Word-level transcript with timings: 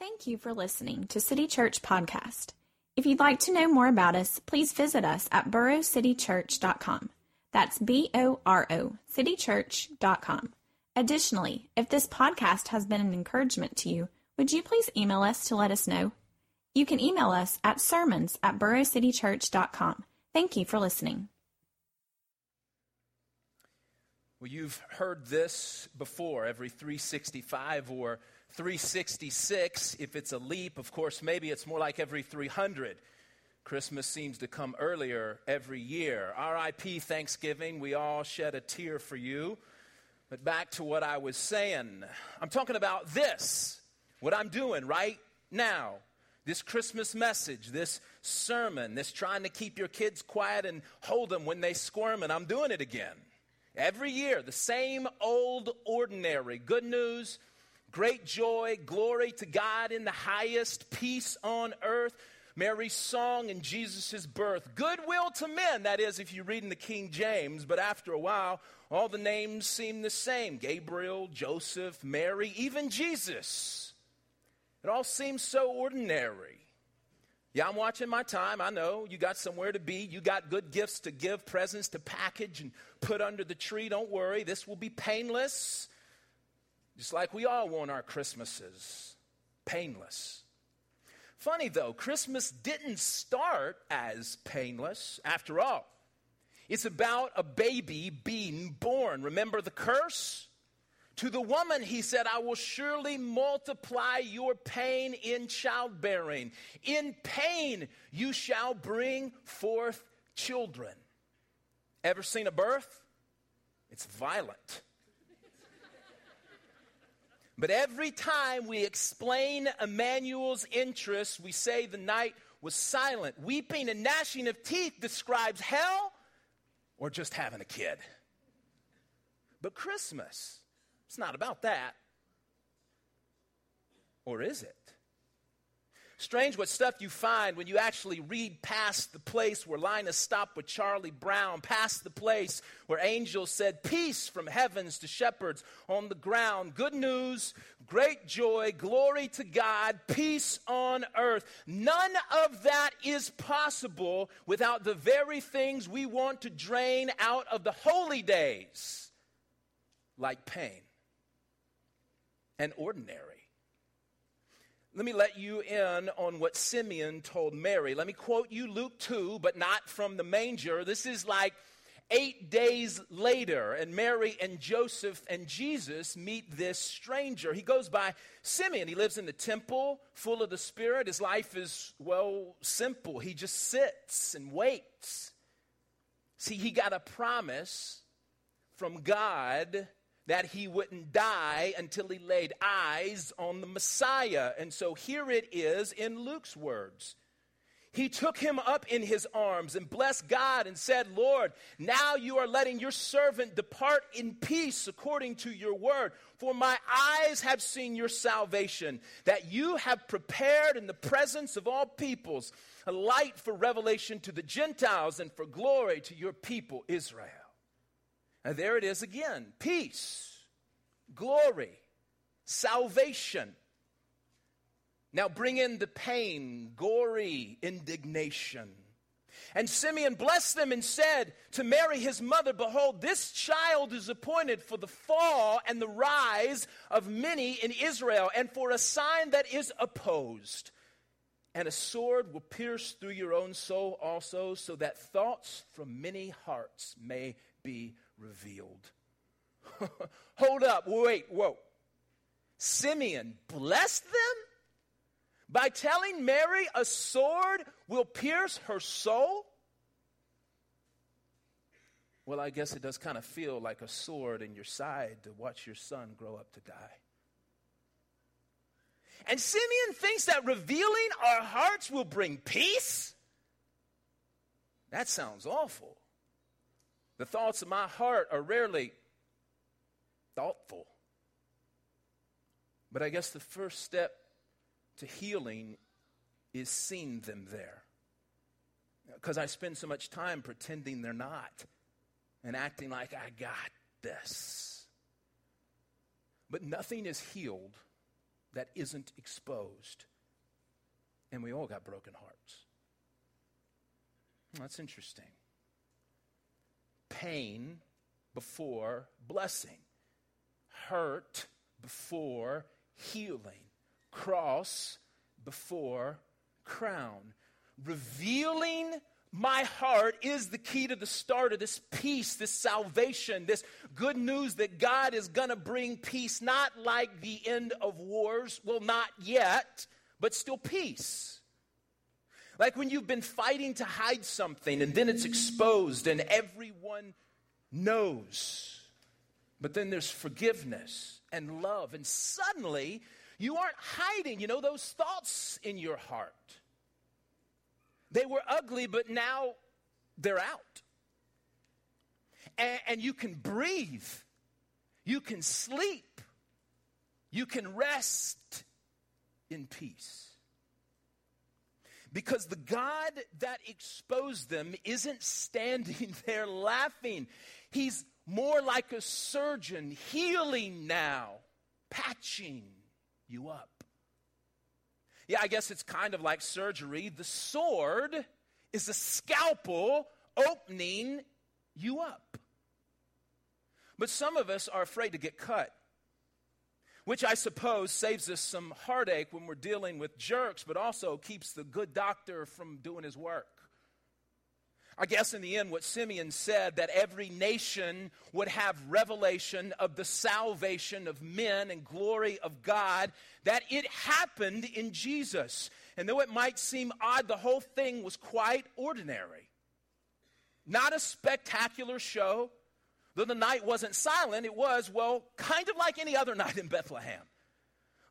Thank 0.00 0.26
you 0.26 0.38
for 0.38 0.54
listening 0.54 1.08
to 1.08 1.20
City 1.20 1.46
Church 1.46 1.82
Podcast. 1.82 2.54
If 2.96 3.04
you'd 3.04 3.20
like 3.20 3.38
to 3.40 3.52
know 3.52 3.68
more 3.68 3.86
about 3.86 4.16
us, 4.16 4.38
please 4.38 4.72
visit 4.72 5.04
us 5.04 5.28
at 5.30 5.50
borocitychurch.com. 5.50 7.10
That's 7.52 7.78
B 7.78 8.08
O 8.14 8.40
R 8.46 8.66
O, 8.70 8.96
citychurch.com. 9.14 10.54
Additionally, 10.96 11.68
if 11.76 11.90
this 11.90 12.06
podcast 12.06 12.68
has 12.68 12.86
been 12.86 13.02
an 13.02 13.12
encouragement 13.12 13.76
to 13.76 13.90
you, 13.90 14.08
would 14.38 14.52
you 14.52 14.62
please 14.62 14.88
email 14.96 15.22
us 15.22 15.46
to 15.48 15.54
let 15.54 15.70
us 15.70 15.86
know? 15.86 16.12
You 16.74 16.86
can 16.86 16.98
email 16.98 17.30
us 17.30 17.58
at 17.62 17.78
sermons 17.78 18.38
at 18.42 18.58
borocitychurch.com. 18.58 20.04
Thank 20.32 20.56
you 20.56 20.64
for 20.64 20.78
listening. 20.78 21.28
Well, 24.40 24.48
you've 24.48 24.80
heard 24.92 25.26
this 25.26 25.90
before 25.98 26.46
every 26.46 26.70
365 26.70 27.90
or 27.90 28.20
366. 28.54 29.96
If 29.98 30.16
it's 30.16 30.32
a 30.32 30.38
leap, 30.38 30.78
of 30.78 30.92
course, 30.92 31.22
maybe 31.22 31.50
it's 31.50 31.66
more 31.66 31.78
like 31.78 31.98
every 31.98 32.22
300. 32.22 32.96
Christmas 33.64 34.06
seems 34.06 34.38
to 34.38 34.48
come 34.48 34.74
earlier 34.78 35.38
every 35.46 35.80
year. 35.80 36.34
RIP 36.38 37.02
Thanksgiving, 37.02 37.78
we 37.80 37.94
all 37.94 38.22
shed 38.22 38.54
a 38.54 38.60
tear 38.60 38.98
for 38.98 39.16
you. 39.16 39.58
But 40.28 40.44
back 40.44 40.70
to 40.72 40.84
what 40.84 41.02
I 41.02 41.18
was 41.18 41.36
saying. 41.36 42.04
I'm 42.40 42.48
talking 42.48 42.76
about 42.76 43.08
this, 43.08 43.80
what 44.20 44.34
I'm 44.34 44.48
doing 44.48 44.86
right 44.86 45.18
now. 45.50 45.94
This 46.46 46.62
Christmas 46.62 47.14
message, 47.14 47.68
this 47.68 48.00
sermon, 48.22 48.94
this 48.94 49.12
trying 49.12 49.42
to 49.42 49.50
keep 49.50 49.78
your 49.78 49.88
kids 49.88 50.22
quiet 50.22 50.64
and 50.64 50.82
hold 51.00 51.28
them 51.30 51.44
when 51.44 51.60
they 51.60 51.74
squirm, 51.74 52.22
and 52.22 52.32
I'm 52.32 52.46
doing 52.46 52.70
it 52.70 52.80
again. 52.80 53.14
Every 53.76 54.10
year, 54.10 54.42
the 54.42 54.50
same 54.50 55.06
old 55.20 55.70
ordinary 55.84 56.58
good 56.58 56.84
news, 56.84 57.38
great 57.92 58.24
joy, 58.24 58.78
glory 58.84 59.32
to 59.32 59.46
God 59.46 59.92
in 59.92 60.04
the 60.04 60.10
highest, 60.10 60.90
peace 60.90 61.36
on 61.42 61.74
earth. 61.82 62.14
Mary's 62.56 62.92
song 62.92 63.48
in 63.48 63.62
Jesus' 63.62 64.26
birth. 64.26 64.74
Goodwill 64.74 65.30
to 65.36 65.48
men, 65.48 65.84
that 65.84 66.00
is, 66.00 66.18
if 66.18 66.34
you 66.34 66.42
read 66.42 66.62
in 66.62 66.68
the 66.68 66.74
King 66.74 67.10
James, 67.10 67.64
but 67.64 67.78
after 67.78 68.12
a 68.12 68.18
while, 68.18 68.60
all 68.90 69.08
the 69.08 69.18
names 69.18 69.66
seem 69.66 70.02
the 70.02 70.10
same 70.10 70.58
Gabriel, 70.58 71.28
Joseph, 71.32 72.02
Mary, 72.02 72.52
even 72.56 72.90
Jesus. 72.90 73.94
It 74.82 74.90
all 74.90 75.04
seems 75.04 75.42
so 75.42 75.70
ordinary. 75.70 76.58
Yeah, 77.52 77.68
I'm 77.68 77.76
watching 77.76 78.08
my 78.08 78.22
time. 78.22 78.60
I 78.60 78.70
know 78.70 79.06
you 79.10 79.18
got 79.18 79.36
somewhere 79.36 79.72
to 79.72 79.80
be. 79.80 79.96
You 79.96 80.20
got 80.20 80.50
good 80.50 80.70
gifts 80.70 81.00
to 81.00 81.10
give, 81.10 81.44
presents 81.46 81.88
to 81.90 81.98
package 81.98 82.60
and 82.60 82.70
put 83.00 83.20
under 83.20 83.42
the 83.42 83.56
tree. 83.56 83.88
Don't 83.88 84.10
worry, 84.10 84.44
this 84.44 84.68
will 84.68 84.76
be 84.76 84.90
painless. 84.90 85.88
Just 87.00 87.14
like 87.14 87.32
we 87.32 87.46
all 87.46 87.66
want 87.66 87.90
our 87.90 88.02
Christmases 88.02 89.16
painless. 89.64 90.42
Funny 91.38 91.70
though, 91.70 91.94
Christmas 91.94 92.50
didn't 92.50 92.98
start 92.98 93.78
as 93.90 94.36
painless 94.44 95.18
after 95.24 95.60
all. 95.60 95.86
It's 96.68 96.84
about 96.84 97.30
a 97.36 97.42
baby 97.42 98.10
being 98.10 98.76
born. 98.78 99.22
Remember 99.22 99.62
the 99.62 99.70
curse? 99.70 100.48
To 101.16 101.30
the 101.30 101.40
woman, 101.40 101.82
he 101.82 102.02
said, 102.02 102.26
I 102.30 102.40
will 102.40 102.54
surely 102.54 103.16
multiply 103.16 104.18
your 104.18 104.54
pain 104.54 105.14
in 105.14 105.46
childbearing. 105.46 106.52
In 106.84 107.16
pain, 107.22 107.88
you 108.12 108.34
shall 108.34 108.74
bring 108.74 109.32
forth 109.44 110.04
children. 110.36 110.92
Ever 112.04 112.22
seen 112.22 112.46
a 112.46 112.52
birth? 112.52 113.02
It's 113.90 114.04
violent. 114.04 114.82
But 117.60 117.70
every 117.70 118.10
time 118.10 118.66
we 118.66 118.84
explain 118.84 119.68
Emmanuel's 119.80 120.66
interests, 120.72 121.38
we 121.38 121.52
say 121.52 121.84
the 121.84 121.98
night 121.98 122.34
was 122.62 122.74
silent. 122.74 123.38
Weeping 123.38 123.90
and 123.90 124.02
gnashing 124.02 124.48
of 124.48 124.62
teeth 124.62 124.94
describes 124.98 125.60
hell 125.60 126.12
or 126.96 127.10
just 127.10 127.34
having 127.34 127.60
a 127.60 127.64
kid. 127.66 127.98
But 129.60 129.74
Christmas, 129.74 130.60
it's 131.06 131.18
not 131.18 131.34
about 131.34 131.62
that. 131.62 131.96
Or 134.24 134.40
is 134.40 134.62
it? 134.62 134.74
Strange 136.20 136.58
what 136.58 136.68
stuff 136.68 136.96
you 137.00 137.08
find 137.08 137.56
when 137.56 137.66
you 137.66 137.78
actually 137.78 138.20
read 138.20 138.60
past 138.60 139.14
the 139.14 139.18
place 139.18 139.66
where 139.66 139.78
Linus 139.78 140.18
stopped 140.18 140.54
with 140.54 140.66
Charlie 140.66 141.10
Brown, 141.10 141.62
past 141.62 142.04
the 142.04 142.10
place 142.10 142.60
where 142.88 142.98
angels 143.00 143.50
said, 143.50 143.82
Peace 143.82 144.28
from 144.28 144.46
heavens 144.46 144.98
to 144.98 145.06
shepherds 145.06 145.64
on 145.88 146.10
the 146.10 146.14
ground. 146.14 146.74
Good 146.74 146.92
news, 146.92 147.54
great 147.86 148.26
joy, 148.26 148.74
glory 148.76 149.28
to 149.28 149.44
God, 149.44 149.98
peace 150.08 150.60
on 150.66 151.06
earth. 151.16 151.46
None 151.66 152.12
of 152.44 152.64
that 152.64 152.90
is 153.02 153.30
possible 153.30 154.28
without 154.44 154.84
the 154.84 154.94
very 154.94 155.40
things 155.40 155.88
we 155.88 156.04
want 156.04 156.42
to 156.42 156.50
drain 156.50 157.10
out 157.18 157.46
of 157.50 157.64
the 157.64 157.72
holy 157.72 158.20
days, 158.20 159.10
like 160.18 160.44
pain 160.44 160.82
and 162.58 162.74
ordinary. 162.76 163.39
Let 164.94 165.04
me 165.04 165.12
let 165.12 165.38
you 165.38 165.60
in 165.60 166.10
on 166.16 166.40
what 166.40 166.56
Simeon 166.56 167.20
told 167.22 167.54
Mary. 167.54 167.94
Let 167.94 168.08
me 168.08 168.12
quote 168.12 168.48
you 168.50 168.66
Luke 168.66 168.98
2, 168.98 169.38
but 169.40 169.56
not 169.56 169.88
from 169.88 170.16
the 170.16 170.24
manger. 170.24 170.84
This 170.84 171.06
is 171.06 171.24
like 171.24 171.54
eight 172.10 172.50
days 172.50 173.00
later, 173.08 173.72
and 173.72 173.94
Mary 173.94 174.36
and 174.42 174.58
Joseph 174.58 175.22
and 175.30 175.46
Jesus 175.46 176.16
meet 176.16 176.56
this 176.56 176.80
stranger. 176.80 177.52
He 177.52 177.62
goes 177.62 177.88
by 177.88 178.14
Simeon. 178.42 178.88
He 178.88 178.96
lives 178.96 179.16
in 179.16 179.26
the 179.26 179.32
temple, 179.32 180.00
full 180.14 180.42
of 180.42 180.50
the 180.50 180.58
Spirit. 180.58 181.06
His 181.06 181.20
life 181.20 181.56
is, 181.56 181.92
well, 182.00 182.56
simple. 182.60 183.20
He 183.20 183.32
just 183.32 183.68
sits 183.68 184.34
and 184.34 184.50
waits. 184.50 185.30
See, 186.36 186.56
he 186.56 186.72
got 186.72 186.92
a 186.92 186.98
promise 186.98 188.02
from 188.76 189.02
God 189.02 189.86
that 190.30 190.46
he 190.46 190.68
wouldn't 190.68 191.12
die 191.12 191.74
until 191.76 192.06
he 192.06 192.20
laid 192.20 192.52
eyes 192.62 193.32
on 193.36 193.60
the 193.60 193.66
Messiah. 193.66 194.52
And 194.60 194.72
so 194.72 194.94
here 194.94 195.28
it 195.28 195.48
is 195.50 195.90
in 195.90 196.20
Luke's 196.20 196.56
words. 196.56 197.16
He 197.90 198.08
took 198.08 198.38
him 198.38 198.60
up 198.60 198.86
in 198.86 199.02
his 199.02 199.26
arms 199.34 199.74
and 199.74 199.90
blessed 199.90 200.28
God 200.28 200.68
and 200.68 200.78
said, 200.78 201.16
Lord, 201.16 201.50
now 201.80 202.14
you 202.14 202.38
are 202.38 202.46
letting 202.46 202.78
your 202.78 202.92
servant 202.92 203.56
depart 203.56 204.04
in 204.14 204.34
peace 204.34 204.86
according 204.86 205.34
to 205.36 205.50
your 205.50 205.74
word. 205.74 206.12
For 206.38 206.54
my 206.54 206.76
eyes 206.88 207.40
have 207.40 207.60
seen 207.60 207.96
your 207.96 208.08
salvation, 208.08 209.00
that 209.24 209.50
you 209.50 209.74
have 209.78 210.06
prepared 210.06 210.76
in 210.76 210.86
the 210.86 210.94
presence 210.94 211.56
of 211.56 211.66
all 211.66 211.86
peoples 211.86 212.52
a 212.86 212.92
light 212.92 213.36
for 213.40 213.52
revelation 213.52 214.20
to 214.20 214.30
the 214.30 214.44
Gentiles 214.44 215.18
and 215.18 215.32
for 215.32 215.44
glory 215.44 216.00
to 216.02 216.14
your 216.14 216.32
people, 216.32 216.84
Israel. 216.86 217.39
And 218.44 218.56
there 218.56 218.76
it 218.76 218.84
is 218.84 219.02
again 219.02 219.52
peace, 219.58 220.44
glory, 221.14 221.78
salvation. 222.44 223.54
Now 225.12 225.28
bring 225.28 225.58
in 225.58 225.78
the 225.78 225.86
pain, 225.86 226.72
gory 226.76 227.58
indignation. 227.62 228.70
And 229.54 229.68
Simeon 229.68 230.14
blessed 230.14 230.56
them 230.56 230.70
and 230.70 230.84
said 230.84 231.32
to 231.52 231.64
Mary, 231.64 231.98
his 231.98 232.22
mother, 232.22 232.52
Behold, 232.52 233.00
this 233.00 233.32
child 233.32 233.92
is 233.92 234.08
appointed 234.08 234.62
for 234.62 234.76
the 234.76 234.86
fall 234.86 235.60
and 235.66 235.80
the 235.80 235.88
rise 235.88 236.68
of 236.90 237.08
many 237.08 237.54
in 237.54 237.72
Israel, 237.72 238.30
and 238.36 238.50
for 238.50 238.70
a 238.70 238.78
sign 238.78 239.30
that 239.30 239.52
is 239.52 239.72
opposed. 239.78 240.70
And 241.54 241.66
a 241.66 241.72
sword 241.72 242.32
will 242.32 242.40
pierce 242.40 242.92
through 242.92 243.10
your 243.10 243.34
own 243.34 243.54
soul 243.54 243.98
also, 244.00 244.54
so 244.54 244.76
that 244.76 244.98
thoughts 244.98 245.64
from 245.72 246.00
many 246.00 246.32
hearts 246.44 246.94
may 247.02 247.34
be 247.64 247.94
revealed. 248.20 248.90
Hold 250.36 250.62
up, 250.62 250.84
wait, 250.86 251.26
whoa. 251.30 251.56
Simeon 252.58 253.34
blessed 253.48 254.04
them 254.04 254.36
by 255.48 255.68
telling 255.68 256.24
Mary 256.24 256.66
a 256.74 256.84
sword 256.84 257.62
will 257.88 258.04
pierce 258.04 258.58
her 258.68 258.78
soul? 258.78 259.46
Well, 262.26 262.38
I 262.38 262.50
guess 262.50 262.74
it 262.76 262.82
does 262.82 262.98
kind 262.98 263.18
of 263.18 263.24
feel 263.24 263.60
like 263.60 263.82
a 263.82 263.88
sword 263.88 264.42
in 264.42 264.54
your 264.54 264.64
side 264.64 265.16
to 265.24 265.32
watch 265.32 265.66
your 265.66 265.74
son 265.74 266.10
grow 266.16 266.36
up 266.36 266.52
to 266.52 266.60
die. 266.60 266.92
And 269.26 269.40
Simeon 269.40 269.94
thinks 269.94 270.26
that 270.26 270.44
revealing 270.44 271.08
our 271.24 271.42
hearts 271.42 271.90
will 271.90 272.04
bring 272.04 272.36
peace? 272.38 273.14
That 274.90 275.08
sounds 275.08 275.46
awful. 275.46 275.99
The 277.20 277.26
thoughts 277.26 277.60
of 277.60 277.68
my 277.68 277.86
heart 277.86 278.28
are 278.32 278.40
rarely 278.40 278.94
thoughtful. 280.34 280.86
But 282.90 283.02
I 283.02 283.10
guess 283.10 283.28
the 283.28 283.40
first 283.40 283.84
step 283.84 284.10
to 285.00 285.04
healing 285.04 285.76
is 286.54 286.70
seeing 286.70 287.20
them 287.20 287.46
there. 287.50 287.82
Because 289.16 289.36
I 289.36 289.44
spend 289.44 289.76
so 289.76 289.86
much 289.86 290.08
time 290.08 290.40
pretending 290.40 291.02
they're 291.02 291.12
not 291.12 291.66
and 292.42 292.56
acting 292.56 292.88
like 292.88 293.12
I 293.12 293.28
got 293.38 293.70
this. 294.00 294.86
But 296.48 296.62
nothing 296.62 297.04
is 297.04 297.20
healed 297.20 297.76
that 298.54 298.70
isn't 298.74 299.12
exposed. 299.18 300.06
And 301.30 301.42
we 301.42 301.52
all 301.52 301.66
got 301.66 301.84
broken 301.84 302.14
hearts. 302.18 302.64
That's 304.58 304.80
interesting. 304.80 305.26
Pain 307.10 307.80
before 308.34 309.08
blessing, 309.28 309.78
hurt 310.88 311.46
before 311.82 312.64
healing, 312.96 313.68
cross 314.10 314.98
before 315.44 316.18
crown. 316.64 317.34
Revealing 317.84 318.92
my 319.32 319.62
heart 319.62 320.16
is 320.22 320.48
the 320.48 320.58
key 320.58 320.88
to 320.88 320.96
the 320.96 321.06
start 321.06 321.52
of 321.52 321.60
this 321.60 321.80
peace, 321.90 322.34
this 322.34 322.50
salvation, 322.50 323.46
this 323.46 323.62
good 323.94 324.16
news 324.16 324.56
that 324.56 324.78
God 324.78 325.14
is 325.14 325.28
going 325.28 325.50
to 325.50 325.56
bring 325.56 325.96
peace, 325.96 326.42
not 326.42 326.72
like 326.78 327.20
the 327.20 327.40
end 327.46 327.72
of 327.80 327.98
wars, 327.98 328.60
well, 328.64 328.80
not 328.80 329.08
yet, 329.22 329.86
but 330.18 330.34
still 330.34 330.58
peace. 330.58 331.39
Like 332.60 332.76
when 332.76 332.90
you've 332.90 333.06
been 333.06 333.22
fighting 333.22 333.72
to 333.74 333.84
hide 333.84 334.22
something 334.22 334.82
and 334.82 334.94
then 334.94 335.08
it's 335.08 335.24
exposed 335.24 336.06
and 336.06 336.20
everyone 336.20 337.14
knows. 337.72 338.82
But 339.62 339.72
then 339.72 339.88
there's 339.88 340.10
forgiveness 340.10 341.20
and 341.32 341.62
love, 341.62 341.94
and 341.94 342.06
suddenly 342.06 343.00
you 343.38 343.56
aren't 343.56 343.76
hiding, 343.78 344.40
you 344.40 344.46
know, 344.46 344.60
those 344.60 344.82
thoughts 344.82 345.58
in 345.62 345.78
your 345.78 345.96
heart. 345.96 346.34
They 348.10 348.26
were 348.26 348.42
ugly, 348.46 348.86
but 348.86 349.08
now 349.08 349.54
they're 350.18 350.38
out. 350.38 350.82
And, 352.58 352.80
and 352.88 353.00
you 353.02 353.14
can 353.14 353.34
breathe, 353.34 354.08
you 355.06 355.22
can 355.22 355.40
sleep, 355.40 356.20
you 357.30 357.46
can 357.46 357.74
rest 357.74 358.64
in 359.48 359.66
peace. 359.66 360.29
Because 362.12 362.46
the 362.46 362.56
God 362.56 363.12
that 363.38 363.60
exposed 363.66 364.50
them 364.50 364.74
isn't 364.84 365.22
standing 365.22 366.14
there 366.26 366.46
laughing. 366.46 367.28
He's 367.70 368.04
more 368.26 368.60
like 368.60 368.92
a 368.92 369.00
surgeon, 369.00 369.96
healing 370.10 370.86
now, 370.86 371.34
patching 371.90 372.62
you 373.28 373.48
up. 373.48 373.70
Yeah, 375.28 375.38
I 375.40 375.46
guess 375.46 375.70
it's 375.70 375.84
kind 375.84 376.14
of 376.14 376.22
like 376.22 376.40
surgery. 376.40 377.08
The 377.08 377.24
sword 377.24 378.24
is 378.72 378.88
a 378.88 378.94
scalpel 378.94 380.08
opening 380.36 381.20
you 381.76 382.00
up. 382.00 382.36
But 383.98 384.10
some 384.10 384.36
of 384.36 384.50
us 384.50 384.66
are 384.66 384.82
afraid 384.82 385.12
to 385.12 385.18
get 385.18 385.36
cut, 385.36 385.72
which 387.10 387.24
I 387.24 387.34
suppose 387.34 387.90
saves 387.90 388.30
us 388.30 388.40
some 388.40 388.72
heartache 388.86 389.32
when 389.32 389.48
we're 389.48 389.56
dealing 389.56 389.98
with 389.98 390.16
jerks, 390.16 390.62
but 390.62 390.76
also 390.76 391.16
keeps 391.16 391.54
the 391.54 391.64
good 391.64 391.92
doctor 391.92 392.46
from 392.46 392.76
doing 392.76 393.02
his 393.02 393.16
work. 393.16 393.48
I 394.96 395.06
guess 395.06 395.34
in 395.34 395.42
the 395.42 395.56
end, 395.56 395.72
what 395.72 395.82
Simeon 395.82 396.30
said 396.30 396.76
that 396.76 396.88
every 396.94 397.28
nation 397.28 398.12
would 398.32 398.46
have 398.46 398.76
revelation 398.88 399.74
of 399.80 399.96
the 399.96 400.04
salvation 400.04 401.08
of 401.08 401.20
men 401.20 401.72
and 401.72 401.84
glory 401.84 402.38
of 402.44 402.62
God, 402.62 403.10
that 403.42 403.64
it 403.70 403.88
happened 403.88 404.64
in 404.64 404.92
Jesus. 404.92 405.68
And 405.96 406.08
though 406.08 406.20
it 406.20 406.32
might 406.32 406.60
seem 406.60 406.92
odd, 407.02 407.26
the 407.26 407.36
whole 407.36 407.60
thing 407.60 408.04
was 408.04 408.16
quite 408.16 408.66
ordinary. 408.76 409.48
Not 410.64 410.94
a 410.94 411.00
spectacular 411.00 411.98
show. 411.98 412.50
Though 413.14 413.24
the 413.24 413.34
night 413.34 413.66
wasn't 413.66 413.94
silent, 413.94 414.46
it 414.46 414.54
was, 414.54 414.90
well, 414.90 415.24
kind 415.36 415.68
of 415.68 415.76
like 415.76 415.98
any 415.98 416.16
other 416.16 416.34
night 416.36 416.56
in 416.56 416.68
Bethlehem. 416.68 417.22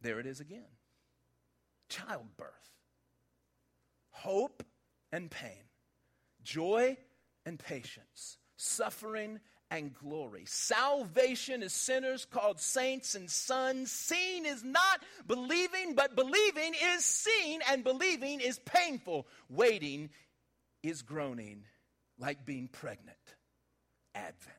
There 0.00 0.20
it 0.20 0.26
is 0.26 0.40
again 0.40 0.66
childbirth, 1.88 2.50
hope 4.10 4.62
and 5.12 5.30
pain, 5.30 5.64
joy 6.42 6.96
and 7.44 7.58
patience, 7.58 8.38
suffering 8.56 9.40
and 9.70 9.92
glory. 9.94 10.44
Salvation 10.46 11.62
is 11.62 11.72
sinners 11.72 12.24
called 12.24 12.60
saints 12.60 13.14
and 13.14 13.30
sons. 13.30 13.90
Seeing 13.90 14.46
is 14.46 14.62
not 14.62 15.02
believing, 15.26 15.94
but 15.94 16.14
believing 16.14 16.74
is 16.94 17.04
seen, 17.04 17.60
and 17.70 17.82
believing 17.82 18.40
is 18.40 18.58
painful. 18.60 19.26
Waiting 19.48 20.10
is 20.82 21.02
groaning 21.02 21.64
like 22.18 22.44
being 22.44 22.68
pregnant. 22.68 23.16
Advent. 24.14 24.56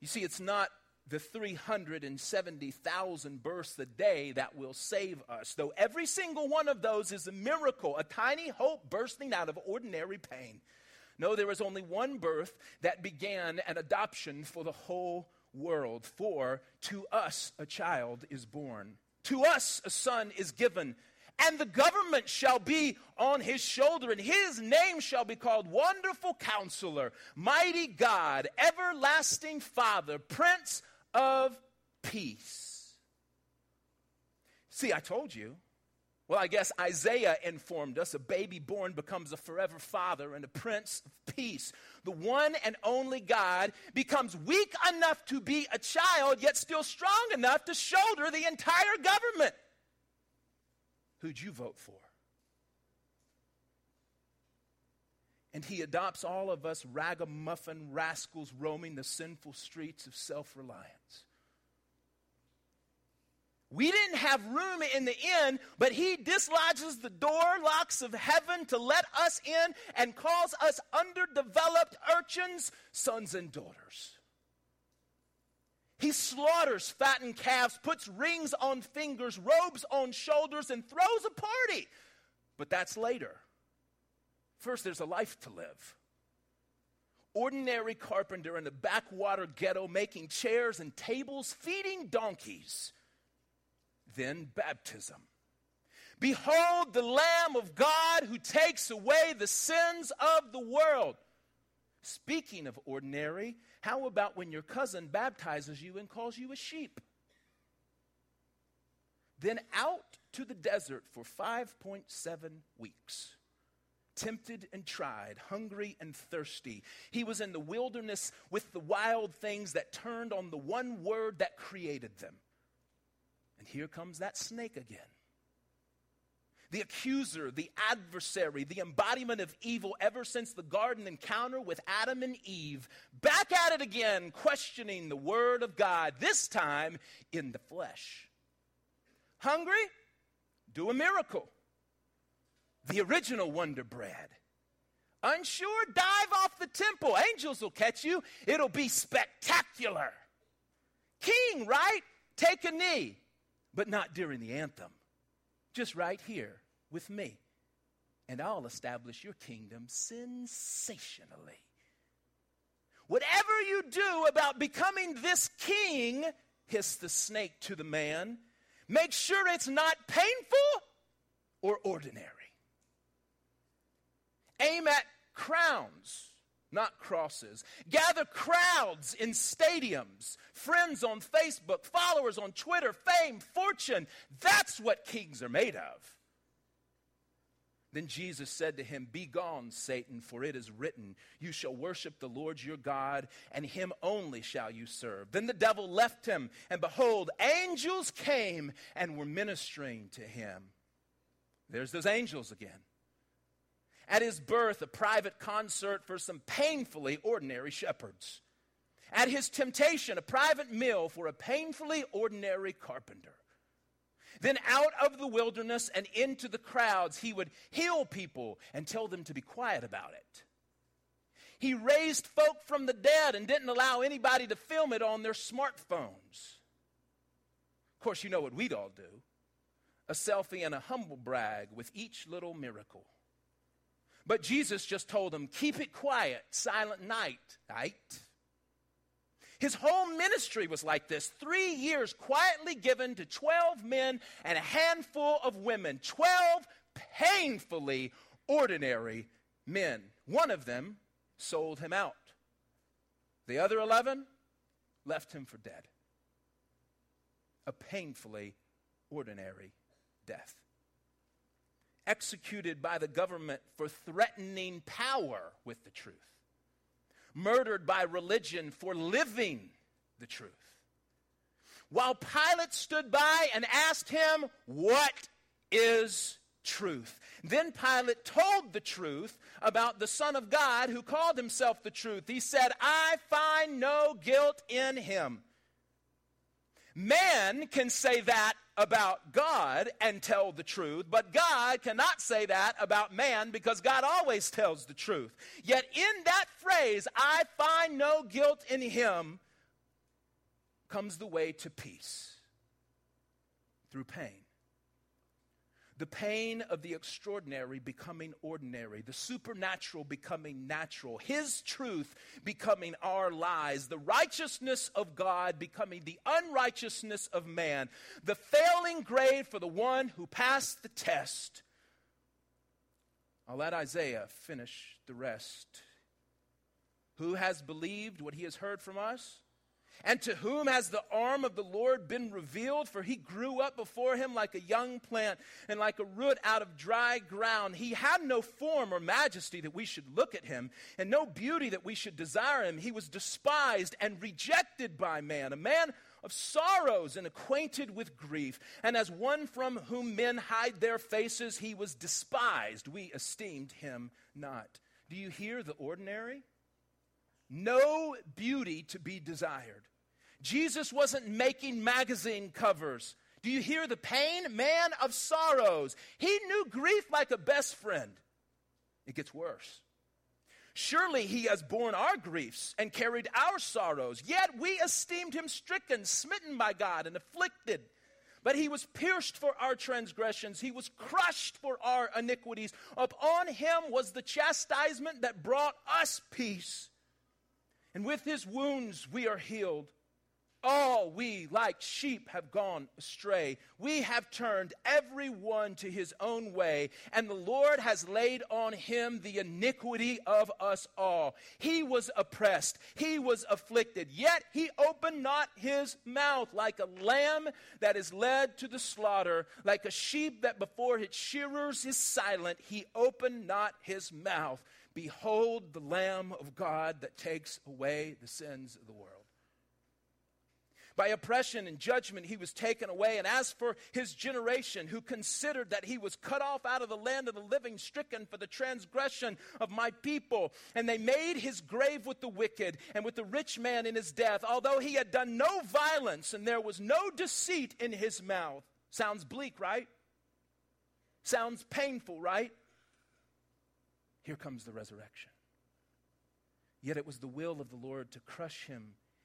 You 0.00 0.06
see, 0.06 0.22
it's 0.22 0.40
not 0.40 0.68
the 1.08 1.18
370,000 1.18 3.42
births 3.42 3.78
a 3.78 3.86
day 3.86 4.32
that 4.32 4.56
will 4.56 4.74
save 4.74 5.22
us, 5.28 5.54
though 5.54 5.72
every 5.76 6.06
single 6.06 6.48
one 6.48 6.68
of 6.68 6.82
those 6.82 7.12
is 7.12 7.26
a 7.26 7.32
miracle, 7.32 7.96
a 7.96 8.04
tiny 8.04 8.50
hope 8.50 8.90
bursting 8.90 9.32
out 9.32 9.48
of 9.48 9.58
ordinary 9.66 10.18
pain. 10.18 10.60
No, 11.18 11.34
there 11.34 11.46
was 11.46 11.60
only 11.60 11.82
one 11.82 12.18
birth 12.18 12.52
that 12.82 13.02
began 13.02 13.60
an 13.66 13.78
adoption 13.78 14.44
for 14.44 14.62
the 14.62 14.72
whole 14.72 15.28
world. 15.52 16.04
For 16.04 16.62
to 16.82 17.06
us 17.10 17.52
a 17.58 17.66
child 17.66 18.24
is 18.30 18.46
born, 18.46 18.94
to 19.24 19.44
us 19.44 19.82
a 19.84 19.90
son 19.90 20.30
is 20.36 20.52
given, 20.52 20.94
and 21.40 21.58
the 21.58 21.66
government 21.66 22.28
shall 22.28 22.58
be 22.58 22.96
on 23.16 23.40
his 23.40 23.60
shoulder, 23.60 24.10
and 24.10 24.20
his 24.20 24.60
name 24.60 25.00
shall 25.00 25.24
be 25.24 25.36
called 25.36 25.68
Wonderful 25.68 26.34
Counselor, 26.34 27.12
Mighty 27.34 27.86
God, 27.86 28.48
Everlasting 28.58 29.60
Father, 29.60 30.18
Prince 30.18 30.82
of 31.14 31.58
Peace. 32.02 32.94
See, 34.70 34.92
I 34.92 35.00
told 35.00 35.34
you. 35.34 35.56
Well, 36.28 36.38
I 36.38 36.46
guess 36.46 36.70
Isaiah 36.78 37.36
informed 37.42 37.98
us 37.98 38.12
a 38.12 38.18
baby 38.18 38.58
born 38.58 38.92
becomes 38.92 39.32
a 39.32 39.38
forever 39.38 39.78
father 39.78 40.34
and 40.34 40.44
a 40.44 40.48
prince 40.48 41.02
of 41.06 41.34
peace. 41.34 41.72
The 42.04 42.10
one 42.10 42.54
and 42.64 42.76
only 42.84 43.20
God 43.20 43.72
becomes 43.94 44.36
weak 44.36 44.74
enough 44.94 45.24
to 45.26 45.40
be 45.40 45.66
a 45.72 45.78
child, 45.78 46.42
yet 46.42 46.58
still 46.58 46.82
strong 46.82 47.28
enough 47.32 47.64
to 47.64 47.74
shoulder 47.74 48.30
the 48.30 48.46
entire 48.46 48.98
government. 49.02 49.54
Who'd 51.22 51.40
you 51.40 51.50
vote 51.50 51.78
for? 51.78 52.07
And 55.58 55.64
he 55.64 55.82
adopts 55.82 56.22
all 56.22 56.52
of 56.52 56.64
us 56.64 56.86
ragamuffin 56.86 57.88
rascals 57.90 58.52
roaming 58.56 58.94
the 58.94 59.02
sinful 59.02 59.54
streets 59.54 60.06
of 60.06 60.14
self 60.14 60.56
reliance. 60.56 61.24
We 63.68 63.90
didn't 63.90 64.18
have 64.18 64.46
room 64.46 64.82
in 64.94 65.04
the 65.04 65.16
inn, 65.42 65.58
but 65.76 65.90
he 65.90 66.14
dislodges 66.14 66.98
the 66.98 67.10
door 67.10 67.56
locks 67.64 68.02
of 68.02 68.14
heaven 68.14 68.66
to 68.66 68.78
let 68.78 69.04
us 69.20 69.40
in 69.44 69.74
and 69.96 70.14
calls 70.14 70.54
us 70.62 70.78
underdeveloped 70.96 71.96
urchins, 72.16 72.70
sons 72.92 73.34
and 73.34 73.50
daughters. 73.50 74.16
He 75.98 76.12
slaughters 76.12 76.88
fattened 76.88 77.36
calves, 77.36 77.80
puts 77.82 78.06
rings 78.06 78.54
on 78.60 78.82
fingers, 78.82 79.36
robes 79.36 79.84
on 79.90 80.12
shoulders, 80.12 80.70
and 80.70 80.88
throws 80.88 81.24
a 81.26 81.30
party. 81.30 81.88
But 82.58 82.70
that's 82.70 82.96
later. 82.96 83.34
First, 84.58 84.84
there's 84.84 85.00
a 85.00 85.06
life 85.06 85.38
to 85.40 85.50
live. 85.50 85.96
Ordinary 87.34 87.94
carpenter 87.94 88.58
in 88.58 88.66
a 88.66 88.70
backwater 88.70 89.46
ghetto 89.46 89.86
making 89.86 90.28
chairs 90.28 90.80
and 90.80 90.96
tables, 90.96 91.54
feeding 91.60 92.08
donkeys 92.08 92.92
then 94.16 94.48
baptism. 94.54 95.22
Behold 96.20 96.92
the 96.92 97.02
Lamb 97.02 97.56
of 97.56 97.74
God 97.74 98.24
who 98.24 98.38
takes 98.38 98.90
away 98.90 99.34
the 99.38 99.46
sins 99.46 100.12
of 100.18 100.52
the 100.52 100.58
world. 100.58 101.16
Speaking 102.02 102.66
of 102.66 102.78
ordinary, 102.84 103.56
how 103.80 104.06
about 104.06 104.36
when 104.36 104.50
your 104.50 104.62
cousin 104.62 105.08
baptizes 105.08 105.82
you 105.82 105.98
and 105.98 106.08
calls 106.08 106.36
you 106.36 106.52
a 106.52 106.56
sheep? 106.56 107.00
Then 109.40 109.60
out 109.72 110.18
to 110.32 110.44
the 110.44 110.54
desert 110.54 111.04
for 111.12 111.22
5.7 111.22 112.02
weeks. 112.76 113.36
Tempted 114.18 114.68
and 114.72 114.84
tried, 114.84 115.36
hungry 115.48 115.96
and 116.00 116.14
thirsty. 116.14 116.82
He 117.10 117.24
was 117.24 117.40
in 117.40 117.52
the 117.52 117.60
wilderness 117.60 118.32
with 118.50 118.72
the 118.72 118.80
wild 118.80 119.34
things 119.34 119.72
that 119.74 119.92
turned 119.92 120.32
on 120.32 120.50
the 120.50 120.58
one 120.58 121.02
word 121.02 121.38
that 121.38 121.56
created 121.56 122.18
them 122.18 122.34
and 123.58 123.68
here 123.68 123.88
comes 123.88 124.18
that 124.18 124.36
snake 124.36 124.76
again. 124.76 124.98
The 126.70 126.82
accuser, 126.82 127.50
the 127.50 127.70
adversary, 127.90 128.64
the 128.64 128.80
embodiment 128.80 129.40
of 129.40 129.54
evil 129.62 129.96
ever 130.00 130.22
since 130.22 130.52
the 130.52 130.62
garden 130.62 131.06
encounter 131.06 131.60
with 131.60 131.80
Adam 131.86 132.22
and 132.22 132.36
Eve, 132.44 132.88
back 133.22 133.52
at 133.52 133.72
it 133.72 133.80
again, 133.80 134.30
questioning 134.32 135.08
the 135.08 135.16
word 135.16 135.62
of 135.62 135.76
God, 135.76 136.14
this 136.20 136.46
time 136.46 136.98
in 137.32 137.52
the 137.52 137.58
flesh. 137.58 138.28
Hungry? 139.38 139.72
Do 140.74 140.90
a 140.90 140.94
miracle. 140.94 141.48
The 142.88 143.00
original 143.02 143.50
Wonder 143.50 143.84
Bread. 143.84 144.28
Unsure? 145.22 145.84
Dive 145.94 146.32
off 146.44 146.58
the 146.58 146.66
temple. 146.66 147.16
Angels 147.32 147.60
will 147.60 147.70
catch 147.70 148.04
you. 148.04 148.22
It'll 148.46 148.68
be 148.68 148.88
spectacular. 148.88 150.12
King, 151.20 151.66
right? 151.66 152.00
Take 152.36 152.64
a 152.64 152.70
knee 152.70 153.18
but 153.74 153.88
not 153.88 154.14
during 154.14 154.40
the 154.40 154.54
anthem. 154.54 154.90
Just 155.72 155.94
right 155.94 156.20
here 156.26 156.56
with 156.90 157.08
me. 157.10 157.38
And 158.28 158.40
I'll 158.40 158.66
establish 158.66 159.22
your 159.24 159.34
kingdom 159.34 159.84
sensationally. 159.86 161.62
Whatever 163.06 163.62
you 163.68 163.82
do 163.90 164.26
about 164.28 164.58
becoming 164.58 165.14
this 165.22 165.48
king, 165.60 166.24
hissed 166.66 167.00
the 167.00 167.08
snake 167.08 167.52
to 167.60 167.76
the 167.76 167.84
man, 167.84 168.38
make 168.88 169.12
sure 169.12 169.46
it's 169.48 169.68
not 169.68 169.96
painful 170.08 170.82
or 171.62 171.78
ordinary. 171.84 172.37
Aim 174.60 174.86
at 174.88 175.04
crowns 175.34 176.32
not 176.72 176.98
crosses. 176.98 177.64
Gather 177.88 178.24
crowds 178.24 179.14
in 179.14 179.30
stadiums, 179.30 180.36
friends 180.52 181.02
on 181.02 181.20
Facebook, 181.20 181.84
followers 181.84 182.38
on 182.38 182.52
Twitter, 182.52 182.92
fame, 182.92 183.38
fortune. 183.40 184.06
That's 184.40 184.78
what 184.80 185.06
kings 185.06 185.42
are 185.42 185.48
made 185.48 185.76
of. 185.76 186.14
Then 187.94 188.06
Jesus 188.06 188.50
said 188.50 188.76
to 188.76 188.84
him, 188.84 189.08
Be 189.10 189.24
gone, 189.24 189.70
Satan, 189.70 190.20
for 190.20 190.44
it 190.44 190.54
is 190.54 190.70
written, 190.70 191.16
You 191.40 191.52
shall 191.52 191.74
worship 191.74 192.20
the 192.20 192.28
Lord 192.28 192.62
your 192.62 192.76
God, 192.76 193.28
and 193.50 193.64
him 193.64 193.94
only 194.02 194.42
shall 194.42 194.70
you 194.70 194.84
serve. 194.84 195.32
Then 195.32 195.46
the 195.46 195.54
devil 195.54 195.88
left 195.88 196.26
him, 196.26 196.50
and 196.68 196.82
behold, 196.82 197.30
angels 197.40 198.10
came 198.10 198.72
and 198.94 199.16
were 199.16 199.24
ministering 199.24 200.10
to 200.12 200.20
him. 200.20 200.64
There's 201.70 201.90
those 201.90 202.06
angels 202.06 202.52
again. 202.52 202.78
At 204.08 204.22
his 204.22 204.40
birth, 204.40 204.80
a 204.80 204.86
private 204.86 205.38
concert 205.38 206.04
for 206.06 206.18
some 206.18 206.40
painfully 206.46 207.18
ordinary 207.22 207.70
shepherds. 207.70 208.40
At 209.12 209.28
his 209.28 209.48
temptation, 209.48 210.18
a 210.18 210.22
private 210.22 210.72
meal 210.72 211.08
for 211.08 211.26
a 211.26 211.32
painfully 211.32 212.04
ordinary 212.12 212.72
carpenter. 212.72 213.34
Then 214.40 214.58
out 214.68 214.92
of 215.02 215.18
the 215.18 215.26
wilderness 215.26 215.90
and 215.94 216.06
into 216.14 216.48
the 216.48 216.58
crowds, 216.58 217.18
he 217.18 217.32
would 217.32 217.50
heal 217.70 218.04
people 218.04 218.58
and 218.72 218.86
tell 218.86 219.08
them 219.08 219.24
to 219.24 219.34
be 219.34 219.40
quiet 219.40 219.84
about 219.84 220.12
it. 220.12 220.42
He 221.58 221.74
raised 221.74 222.26
folk 222.26 222.64
from 222.66 222.86
the 222.86 222.92
dead 222.92 223.34
and 223.34 223.46
didn't 223.46 223.68
allow 223.68 224.00
anybody 224.00 224.46
to 224.46 224.56
film 224.56 224.92
it 224.92 225.02
on 225.02 225.22
their 225.22 225.32
smartphones. 225.32 226.58
Of 227.96 228.00
course, 228.00 228.22
you 228.22 228.30
know 228.30 228.40
what 228.40 228.54
we'd 228.54 228.72
all 228.72 228.90
do 228.94 229.22
a 230.10 230.14
selfie 230.14 230.64
and 230.64 230.74
a 230.74 230.80
humble 230.80 231.18
brag 231.18 231.68
with 231.74 231.90
each 231.92 232.26
little 232.26 232.54
miracle. 232.54 233.04
But 234.28 234.42
Jesus 234.42 234.84
just 234.84 235.08
told 235.08 235.32
them, 235.32 235.48
keep 235.48 235.80
it 235.80 235.90
quiet, 235.90 236.42
silent 236.50 237.02
night, 237.02 237.38
right? 237.74 237.94
His 239.58 239.74
whole 239.74 240.06
ministry 240.06 240.66
was 240.66 240.84
like 240.84 241.08
this 241.08 241.28
three 241.40 241.74
years 241.74 242.12
quietly 242.12 242.74
given 242.74 243.14
to 243.14 243.24
12 243.24 243.84
men 243.84 244.20
and 244.44 244.58
a 244.58 244.60
handful 244.60 245.38
of 245.42 245.56
women, 245.56 245.98
12 246.04 246.30
painfully 247.18 248.12
ordinary 248.46 249.28
men. 249.66 250.02
One 250.26 250.50
of 250.50 250.66
them 250.66 250.98
sold 251.38 251.80
him 251.80 251.94
out, 251.94 252.12
the 253.46 253.58
other 253.58 253.78
11 253.78 254.26
left 255.06 255.32
him 255.32 255.46
for 255.46 255.56
dead. 255.56 255.88
A 257.66 257.72
painfully 257.72 258.56
ordinary 259.10 259.72
death 260.26 260.54
executed 262.08 262.82
by 262.82 262.98
the 262.98 263.06
government 263.06 263.60
for 263.76 263.88
threatening 263.88 264.82
power 264.86 265.52
with 265.64 265.84
the 265.84 265.90
truth, 265.90 266.16
murdered 267.34 267.86
by 267.86 268.02
religion 268.02 268.70
for 268.72 268.94
living 268.94 269.70
the 270.18 270.26
truth. 270.26 270.50
While 271.90 272.14
Pilate 272.14 272.74
stood 272.74 273.10
by 273.10 273.48
and 273.54 273.64
asked 273.72 274.08
him, 274.08 274.46
What 274.66 275.28
is 275.70 276.38
truth? 276.64 277.20
Then 277.44 277.72
Pilate 277.72 278.24
told 278.24 278.72
the 278.72 278.80
truth 278.80 279.38
about 279.62 280.00
the 280.00 280.06
Son 280.06 280.36
of 280.36 280.50
God 280.50 280.90
who 280.90 281.02
called 281.02 281.36
himself 281.36 281.82
the 281.82 281.90
truth. 281.90 282.24
He 282.26 282.40
said, 282.40 282.72
I 282.80 283.16
find 283.30 283.80
no 283.80 284.16
guilt 284.22 284.62
in 284.68 284.96
him. 284.96 285.40
Man 286.94 287.68
can 287.68 287.90
say 287.90 288.22
that 288.22 288.54
about 288.78 289.32
God 289.32 289.90
and 290.00 290.22
tell 290.22 290.52
the 290.52 290.62
truth, 290.62 291.06
but 291.10 291.32
God 291.32 291.82
cannot 291.82 292.22
say 292.22 292.46
that 292.46 292.74
about 292.80 293.14
man 293.14 293.50
because 293.50 293.80
God 293.80 294.04
always 294.04 294.50
tells 294.50 294.86
the 294.86 294.94
truth. 294.94 295.34
Yet 295.64 295.84
in 295.92 296.24
that 296.24 296.46
phrase, 296.58 297.08
I 297.16 297.42
find 297.58 297.98
no 297.98 298.22
guilt 298.22 298.64
in 298.70 298.80
him, 298.80 299.40
comes 300.88 301.18
the 301.18 301.26
way 301.26 301.52
to 301.52 301.68
peace 301.68 302.36
through 303.90 304.04
pain. 304.04 304.47
The 305.98 306.06
pain 306.06 306.62
of 306.62 306.82
the 306.82 306.94
extraordinary 306.94 307.80
becoming 307.80 308.32
ordinary, 308.40 309.02
the 309.02 309.12
supernatural 309.12 310.04
becoming 310.04 310.68
natural, 310.68 311.18
His 311.18 311.60
truth 311.62 312.14
becoming 312.44 312.94
our 313.02 313.32
lies, 313.32 313.88
the 313.88 313.98
righteousness 313.98 314.92
of 314.94 315.16
God 315.16 315.58
becoming 315.58 316.02
the 316.04 316.20
unrighteousness 316.24 317.26
of 317.32 317.46
man, 317.46 317.88
the 318.22 318.36
failing 318.36 319.00
grade 319.02 319.48
for 319.48 319.58
the 319.58 319.66
one 319.66 320.08
who 320.16 320.28
passed 320.28 320.82
the 320.84 320.88
test. 320.88 321.62
I'll 323.48 323.56
let 323.56 323.74
Isaiah 323.74 324.26
finish 324.42 324.98
the 325.06 325.14
rest. 325.14 325.66
Who 327.16 327.34
has 327.34 327.60
believed 327.60 328.20
what 328.20 328.34
he 328.34 328.44
has 328.44 328.56
heard 328.56 328.80
from 328.80 328.98
us? 328.98 329.40
And 330.04 330.20
to 330.22 330.34
whom 330.36 330.66
has 330.66 330.90
the 330.90 331.02
arm 331.12 331.44
of 331.44 331.54
the 331.54 331.62
Lord 331.62 332.08
been 332.08 332.30
revealed? 332.30 332.88
For 332.88 333.02
he 333.02 333.16
grew 333.16 333.60
up 333.60 333.76
before 333.76 334.16
him 334.16 334.34
like 334.34 334.54
a 334.54 334.60
young 334.60 335.00
plant 335.00 335.38
and 335.68 335.78
like 335.80 335.98
a 335.98 336.04
root 336.04 336.38
out 336.44 336.62
of 336.62 336.76
dry 336.76 337.18
ground. 337.18 337.76
He 337.76 337.90
had 337.90 338.22
no 338.22 338.42
form 338.42 338.94
or 338.94 339.00
majesty 339.00 339.60
that 339.60 339.74
we 339.74 339.84
should 339.84 340.16
look 340.16 340.34
at 340.34 340.44
him, 340.44 340.70
and 340.98 341.10
no 341.10 341.26
beauty 341.26 341.70
that 341.70 341.84
we 341.84 341.94
should 341.94 342.16
desire 342.16 342.64
him. 342.64 342.78
He 342.78 342.92
was 342.92 343.08
despised 343.08 343.96
and 344.00 344.22
rejected 344.22 344.96
by 344.96 345.20
man, 345.20 345.52
a 345.52 345.56
man 345.56 345.92
of 346.22 346.32
sorrows 346.32 347.16
and 347.16 347.26
acquainted 347.26 347.94
with 347.94 348.16
grief. 348.16 348.58
And 348.82 348.96
as 348.96 349.10
one 349.10 349.46
from 349.46 349.76
whom 349.86 350.16
men 350.16 350.36
hide 350.36 350.80
their 350.80 350.98
faces, 350.98 351.58
he 351.58 351.74
was 351.74 351.94
despised. 351.94 352.88
We 352.88 353.12
esteemed 353.14 353.72
him 353.72 354.10
not. 354.34 354.80
Do 355.08 355.16
you 355.16 355.30
hear 355.30 355.62
the 355.62 355.72
ordinary? 355.72 356.42
No 357.50 358.16
beauty 358.36 358.82
to 358.88 358.98
be 358.98 359.20
desired. 359.20 359.84
Jesus 360.42 360.92
wasn't 360.92 361.28
making 361.28 361.82
magazine 361.82 362.50
covers. 362.50 363.16
Do 363.42 363.50
you 363.50 363.60
hear 363.60 363.86
the 363.86 363.96
pain? 363.96 364.44
Man 364.54 364.90
of 365.02 365.14
sorrows. 365.14 365.96
He 366.18 366.38
knew 366.46 366.66
grief 366.70 367.04
like 367.10 367.30
a 367.30 367.38
best 367.38 367.76
friend. 367.76 368.12
It 369.06 369.14
gets 369.14 369.32
worse. 369.32 369.80
Surely 370.74 371.26
he 371.26 371.44
has 371.44 371.62
borne 371.62 371.94
our 371.94 372.16
griefs 372.16 372.74
and 372.78 372.92
carried 372.92 373.28
our 373.34 373.58
sorrows, 373.58 374.22
yet 374.24 374.58
we 374.58 374.70
esteemed 374.72 375.34
him 375.34 375.48
stricken, 375.48 376.04
smitten 376.04 376.56
by 376.56 376.72
God, 376.72 377.06
and 377.06 377.16
afflicted. 377.16 377.80
But 378.44 378.54
he 378.54 378.68
was 378.68 378.86
pierced 378.94 379.38
for 379.38 379.54
our 379.60 379.74
transgressions, 379.74 380.60
he 380.60 380.70
was 380.70 380.90
crushed 380.96 381.56
for 381.56 381.78
our 381.82 382.10
iniquities. 382.16 382.72
Upon 382.96 383.48
him 383.48 383.90
was 383.90 384.12
the 384.12 384.22
chastisement 384.22 385.22
that 385.22 385.42
brought 385.42 385.74
us 386.00 386.20
peace. 386.30 386.90
And 387.94 388.04
with 388.04 388.24
his 388.24 388.46
wounds 388.46 389.08
we 389.10 389.26
are 389.26 389.38
healed. 389.38 389.88
All 390.64 391.10
we, 391.10 391.46
like 391.50 391.76
sheep, 391.80 392.28
have 392.30 392.50
gone 392.50 392.88
astray. 392.98 393.58
We 393.78 394.02
have 394.02 394.30
turned 394.30 394.74
every 394.84 395.30
one 395.30 395.76
to 395.76 395.90
his 395.90 396.12
own 396.18 396.52
way, 396.52 396.90
and 397.12 397.30
the 397.30 397.34
Lord 397.34 397.78
has 397.78 398.08
laid 398.08 398.42
on 398.50 398.72
him 398.72 399.20
the 399.22 399.38
iniquity 399.38 400.18
of 400.26 400.50
us 400.58 400.88
all. 400.96 401.36
He 401.58 401.84
was 401.84 402.10
oppressed, 402.16 402.78
he 402.96 403.20
was 403.20 403.44
afflicted, 403.48 404.08
yet 404.10 404.44
he 404.52 404.68
opened 404.78 405.22
not 405.22 405.48
his 405.54 405.96
mouth 406.04 406.48
like 406.52 406.80
a 406.80 407.04
lamb 407.04 407.48
that 407.78 407.96
is 407.96 408.12
led 408.12 408.58
to 408.58 408.66
the 408.66 408.80
slaughter, 408.80 409.46
like 409.64 409.84
a 409.84 409.92
sheep 409.92 410.42
that 410.42 410.58
before 410.58 410.98
its 410.98 411.16
shearers 411.16 411.86
is 411.86 411.96
silent. 411.96 412.58
He 412.60 412.86
opened 412.94 413.46
not 413.46 413.74
his 413.82 414.12
mouth. 414.12 414.62
Behold 414.94 415.72
the 415.72 415.80
Lamb 415.80 416.32
of 416.40 416.56
God 416.56 417.02
that 417.02 417.16
takes 417.16 417.60
away 417.66 418.16
the 418.20 418.26
sins 418.26 418.76
of 418.80 418.88
the 418.88 418.92
world. 418.92 419.17
By 420.98 421.08
oppression 421.08 421.68
and 421.68 421.78
judgment 421.78 422.26
he 422.26 422.36
was 422.36 422.52
taken 422.52 422.90
away. 422.90 423.18
And 423.18 423.26
as 423.26 423.52
for 423.52 423.76
his 423.92 424.12
generation, 424.14 424.88
who 424.88 425.00
considered 425.00 425.70
that 425.70 425.84
he 425.84 425.96
was 425.96 426.16
cut 426.16 426.42
off 426.42 426.66
out 426.66 426.82
of 426.82 426.88
the 426.88 426.96
land 426.96 427.28
of 427.28 427.36
the 427.36 427.40
living, 427.40 427.78
stricken 427.78 428.26
for 428.26 428.36
the 428.36 428.48
transgression 428.48 429.38
of 429.60 429.70
my 429.70 429.92
people, 430.02 430.52
and 430.74 430.88
they 430.88 430.98
made 430.98 431.36
his 431.36 431.60
grave 431.60 432.04
with 432.04 432.20
the 432.20 432.28
wicked 432.28 432.78
and 432.96 433.04
with 433.04 433.14
the 433.14 433.22
rich 433.22 433.60
man 433.60 433.86
in 433.86 433.94
his 433.94 434.10
death, 434.10 434.42
although 434.42 434.80
he 434.80 434.94
had 434.94 435.12
done 435.12 435.36
no 435.36 435.60
violence 435.60 436.34
and 436.34 436.48
there 436.48 436.60
was 436.60 436.80
no 436.80 437.10
deceit 437.14 437.76
in 437.78 437.92
his 437.92 438.20
mouth. 438.20 438.64
Sounds 438.90 439.24
bleak, 439.24 439.60
right? 439.60 439.86
Sounds 441.22 441.64
painful, 441.70 442.20
right? 442.20 442.50
Here 444.24 444.34
comes 444.34 444.64
the 444.64 444.72
resurrection. 444.72 445.30
Yet 446.82 446.96
it 446.96 447.06
was 447.06 447.18
the 447.18 447.28
will 447.28 447.60
of 447.60 447.70
the 447.70 447.76
Lord 447.76 448.10
to 448.12 448.20
crush 448.20 448.66
him 448.66 448.94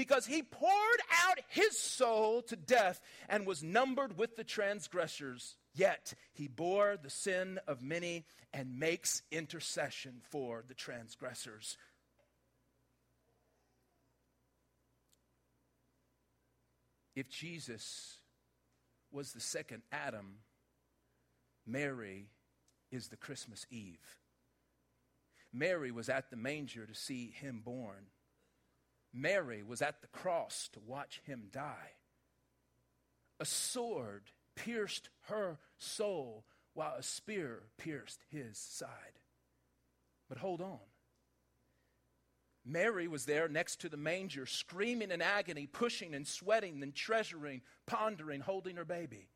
because 0.00 0.24
he 0.24 0.42
poured 0.42 1.02
out 1.26 1.38
his 1.48 1.78
soul 1.78 2.40
to 2.40 2.56
death 2.56 3.02
and 3.28 3.46
was 3.46 3.62
numbered 3.62 4.16
with 4.16 4.34
the 4.34 4.44
transgressors. 4.44 5.56
Yet 5.74 6.14
he 6.32 6.48
bore 6.48 6.96
the 6.96 7.10
sin 7.10 7.60
of 7.68 7.82
many 7.82 8.24
and 8.50 8.78
makes 8.78 9.20
intercession 9.30 10.22
for 10.30 10.64
the 10.66 10.72
transgressors. 10.72 11.76
If 17.14 17.28
Jesus 17.28 18.16
was 19.12 19.34
the 19.34 19.40
second 19.40 19.82
Adam, 19.92 20.36
Mary 21.66 22.30
is 22.90 23.08
the 23.08 23.18
Christmas 23.18 23.66
Eve. 23.70 24.16
Mary 25.52 25.90
was 25.90 26.08
at 26.08 26.30
the 26.30 26.36
manger 26.36 26.86
to 26.86 26.94
see 26.94 27.34
him 27.38 27.60
born. 27.62 28.06
Mary 29.12 29.62
was 29.62 29.82
at 29.82 30.00
the 30.02 30.08
cross 30.08 30.68
to 30.72 30.80
watch 30.80 31.20
him 31.24 31.48
die. 31.50 31.92
A 33.40 33.44
sword 33.44 34.30
pierced 34.54 35.08
her 35.28 35.58
soul 35.78 36.44
while 36.74 36.94
a 36.96 37.02
spear 37.02 37.64
pierced 37.78 38.22
his 38.28 38.58
side. 38.58 39.18
But 40.28 40.38
hold 40.38 40.60
on. 40.60 40.78
Mary 42.64 43.08
was 43.08 43.24
there 43.24 43.48
next 43.48 43.80
to 43.80 43.88
the 43.88 43.96
manger, 43.96 44.46
screaming 44.46 45.10
in 45.10 45.22
agony, 45.22 45.66
pushing 45.66 46.14
and 46.14 46.26
sweating, 46.26 46.80
then 46.80 46.92
treasuring, 46.92 47.62
pondering, 47.86 48.40
holding 48.40 48.76
her 48.76 48.84
baby. 48.84 49.28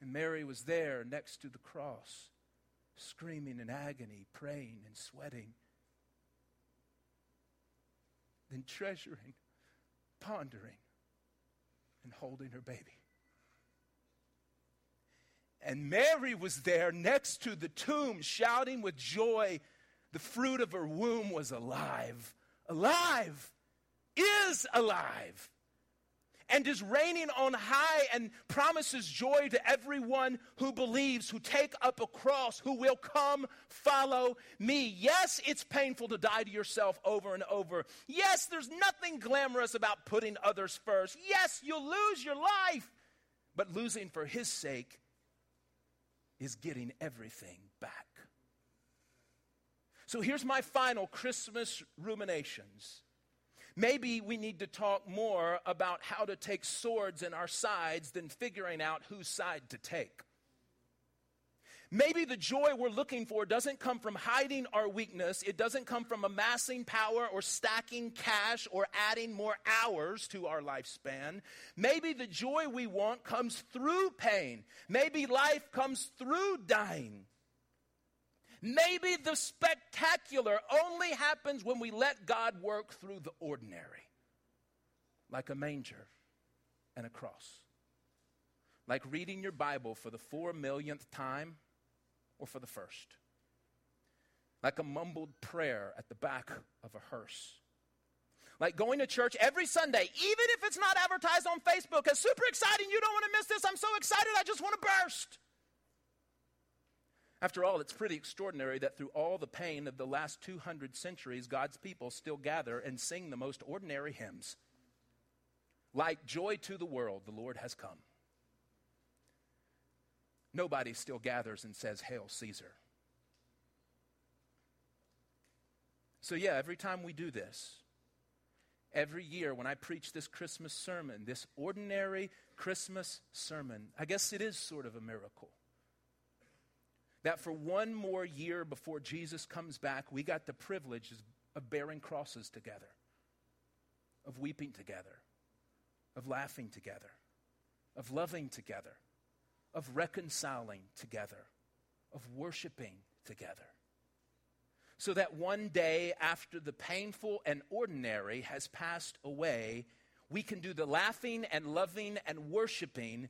And 0.00 0.12
Mary 0.12 0.44
was 0.44 0.64
there 0.64 1.04
next 1.08 1.40
to 1.40 1.48
the 1.48 1.58
cross, 1.58 2.28
screaming 2.96 3.58
in 3.58 3.70
agony, 3.70 4.26
praying 4.34 4.82
and 4.86 4.96
sweating, 4.96 5.54
treasuring, 8.62 9.34
pondering, 10.20 10.76
and 12.04 12.12
holding 12.12 12.50
her 12.50 12.60
baby. 12.60 13.00
And 15.60 15.88
Mary 15.88 16.34
was 16.34 16.62
there 16.62 16.92
next 16.92 17.42
to 17.42 17.56
the 17.56 17.68
tomb, 17.68 18.20
shouting 18.20 18.82
with 18.82 18.96
joy 18.96 19.60
the 20.12 20.18
fruit 20.18 20.60
of 20.60 20.72
her 20.72 20.86
womb 20.86 21.30
was 21.30 21.50
alive, 21.50 22.34
alive, 22.68 23.50
is 24.16 24.66
alive, 24.72 25.50
and 26.48 26.66
is 26.66 26.82
reigning 26.82 27.28
on 27.38 27.54
high 27.54 28.06
and 28.12 28.30
promises 28.48 29.06
joy 29.06 29.48
to 29.50 29.70
everyone 29.70 30.38
who 30.56 30.72
believes, 30.72 31.30
who 31.30 31.38
take 31.38 31.74
up 31.82 32.00
a 32.00 32.06
cross, 32.06 32.58
who 32.60 32.74
will 32.74 32.96
come 32.96 33.46
follow 33.68 34.36
me. 34.58 34.94
Yes, 34.98 35.40
it's 35.46 35.64
painful 35.64 36.08
to 36.08 36.18
die 36.18 36.42
to 36.42 36.50
yourself 36.50 36.98
over 37.04 37.34
and 37.34 37.42
over. 37.50 37.84
Yes, 38.06 38.46
there's 38.46 38.70
nothing 38.70 39.18
glamorous 39.18 39.74
about 39.74 40.04
putting 40.06 40.36
others 40.42 40.78
first. 40.84 41.16
Yes, 41.28 41.60
you'll 41.62 41.84
lose 41.84 42.24
your 42.24 42.36
life, 42.36 42.92
but 43.56 43.74
losing 43.74 44.08
for 44.08 44.26
his 44.26 44.48
sake 44.48 45.00
is 46.40 46.56
getting 46.56 46.92
everything 47.00 47.58
back. 47.80 48.06
So 50.06 50.20
here's 50.20 50.44
my 50.44 50.60
final 50.60 51.06
Christmas 51.06 51.82
ruminations. 51.96 53.03
Maybe 53.76 54.20
we 54.20 54.36
need 54.36 54.60
to 54.60 54.66
talk 54.66 55.08
more 55.08 55.58
about 55.66 56.00
how 56.02 56.24
to 56.24 56.36
take 56.36 56.64
swords 56.64 57.22
in 57.22 57.34
our 57.34 57.48
sides 57.48 58.12
than 58.12 58.28
figuring 58.28 58.80
out 58.80 59.02
whose 59.08 59.28
side 59.28 59.62
to 59.70 59.78
take. 59.78 60.22
Maybe 61.90 62.24
the 62.24 62.36
joy 62.36 62.72
we're 62.76 62.88
looking 62.88 63.24
for 63.24 63.46
doesn't 63.46 63.78
come 63.78 64.00
from 64.00 64.16
hiding 64.16 64.66
our 64.72 64.88
weakness. 64.88 65.42
It 65.42 65.56
doesn't 65.56 65.86
come 65.86 66.04
from 66.04 66.24
amassing 66.24 66.84
power 66.84 67.28
or 67.32 67.40
stacking 67.40 68.10
cash 68.10 68.66
or 68.72 68.88
adding 69.10 69.32
more 69.32 69.56
hours 69.82 70.26
to 70.28 70.46
our 70.46 70.60
lifespan. 70.60 71.40
Maybe 71.76 72.12
the 72.12 72.26
joy 72.26 72.66
we 72.68 72.88
want 72.88 73.22
comes 73.22 73.62
through 73.72 74.10
pain. 74.18 74.64
Maybe 74.88 75.26
life 75.26 75.70
comes 75.70 76.10
through 76.18 76.58
dying. 76.66 77.26
Maybe 78.64 79.16
the 79.22 79.34
spectacular 79.34 80.58
only 80.82 81.10
happens 81.10 81.62
when 81.62 81.80
we 81.80 81.90
let 81.90 82.24
God 82.24 82.62
work 82.62 82.94
through 82.94 83.20
the 83.20 83.32
ordinary, 83.38 84.08
like 85.30 85.50
a 85.50 85.54
manger 85.54 86.06
and 86.96 87.04
a 87.04 87.10
cross. 87.10 87.58
Like 88.88 89.02
reading 89.10 89.42
your 89.42 89.52
Bible 89.52 89.94
for 89.94 90.08
the 90.08 90.16
four 90.16 90.54
millionth 90.54 91.10
time 91.10 91.56
or 92.38 92.46
for 92.46 92.58
the 92.58 92.66
first. 92.66 93.16
Like 94.62 94.78
a 94.78 94.82
mumbled 94.82 95.38
prayer 95.42 95.92
at 95.98 96.08
the 96.08 96.14
back 96.14 96.50
of 96.82 96.94
a 96.94 97.14
hearse. 97.14 97.56
Like 98.60 98.76
going 98.76 98.98
to 99.00 99.06
church 99.06 99.36
every 99.40 99.66
Sunday, 99.66 100.08
even 100.22 100.46
if 100.56 100.64
it's 100.64 100.78
not 100.78 100.96
advertised 100.96 101.46
on 101.46 101.60
Facebook 101.60 102.08
as 102.10 102.18
super 102.18 102.44
exciting, 102.48 102.86
you 102.90 102.98
don't 102.98 103.12
want 103.12 103.26
to 103.26 103.38
miss 103.38 103.46
this, 103.46 103.64
I'm 103.66 103.76
so 103.76 103.88
excited, 103.98 104.30
I 104.38 104.42
just 104.42 104.62
want 104.62 104.74
to 104.80 104.88
burst. 105.04 105.38
After 107.44 107.64
all, 107.64 107.80
it's 107.80 107.92
pretty 107.92 108.16
extraordinary 108.16 108.78
that 108.80 108.96
through 108.96 109.10
all 109.14 109.38
the 109.38 109.46
pain 109.46 109.86
of 109.86 109.98
the 109.98 110.06
last 110.06 110.40
200 110.40 110.96
centuries, 110.96 111.46
God's 111.46 111.76
people 111.76 112.10
still 112.10 112.38
gather 112.38 112.78
and 112.78 112.98
sing 112.98 113.28
the 113.30 113.36
most 113.36 113.62
ordinary 113.66 114.12
hymns. 114.12 114.56
Like 115.92 116.24
joy 116.24 116.56
to 116.62 116.76
the 116.78 116.86
world, 116.86 117.22
the 117.26 117.32
Lord 117.32 117.58
has 117.58 117.74
come 117.74 117.98
nobody 120.54 120.92
still 120.92 121.18
gathers 121.18 121.64
and 121.64 121.74
says, 121.74 122.00
Hail 122.00 122.24
Caesar. 122.28 122.72
So, 126.22 126.34
yeah, 126.34 126.54
every 126.54 126.76
time 126.76 127.02
we 127.02 127.12
do 127.12 127.30
this, 127.30 127.74
every 128.94 129.24
year 129.24 129.52
when 129.52 129.66
I 129.66 129.74
preach 129.74 130.12
this 130.12 130.28
Christmas 130.28 130.72
sermon, 130.72 131.24
this 131.26 131.46
ordinary 131.56 132.30
Christmas 132.56 133.20
sermon, 133.32 133.88
I 133.98 134.06
guess 134.06 134.32
it 134.32 134.40
is 134.40 134.56
sort 134.56 134.86
of 134.86 134.96
a 134.96 135.00
miracle. 135.00 135.50
That 137.24 137.40
for 137.40 137.52
one 137.52 137.94
more 137.94 138.24
year 138.24 138.64
before 138.64 139.00
Jesus 139.00 139.44
comes 139.44 139.76
back, 139.76 140.12
we 140.12 140.22
got 140.22 140.46
the 140.46 140.52
privilege 140.52 141.12
of 141.56 141.68
bearing 141.68 142.00
crosses 142.00 142.48
together, 142.48 142.88
of 144.26 144.38
weeping 144.38 144.72
together, 144.72 145.20
of 146.16 146.26
laughing 146.26 146.68
together, 146.68 147.10
of 147.96 148.10
loving 148.10 148.48
together 148.48 148.96
of 149.74 149.90
reconciling 149.94 150.80
together, 150.96 151.44
of 152.14 152.22
worshiping 152.34 152.94
together. 153.24 153.66
So 154.96 155.12
that 155.14 155.34
one 155.34 155.68
day 155.68 156.12
after 156.20 156.60
the 156.60 156.72
painful 156.72 157.42
and 157.44 157.62
ordinary 157.68 158.42
has 158.42 158.68
passed 158.68 159.18
away, 159.24 159.86
we 160.30 160.42
can 160.42 160.60
do 160.60 160.72
the 160.72 160.86
laughing 160.86 161.44
and 161.50 161.66
loving 161.66 162.18
and 162.26 162.50
worshiping 162.50 163.28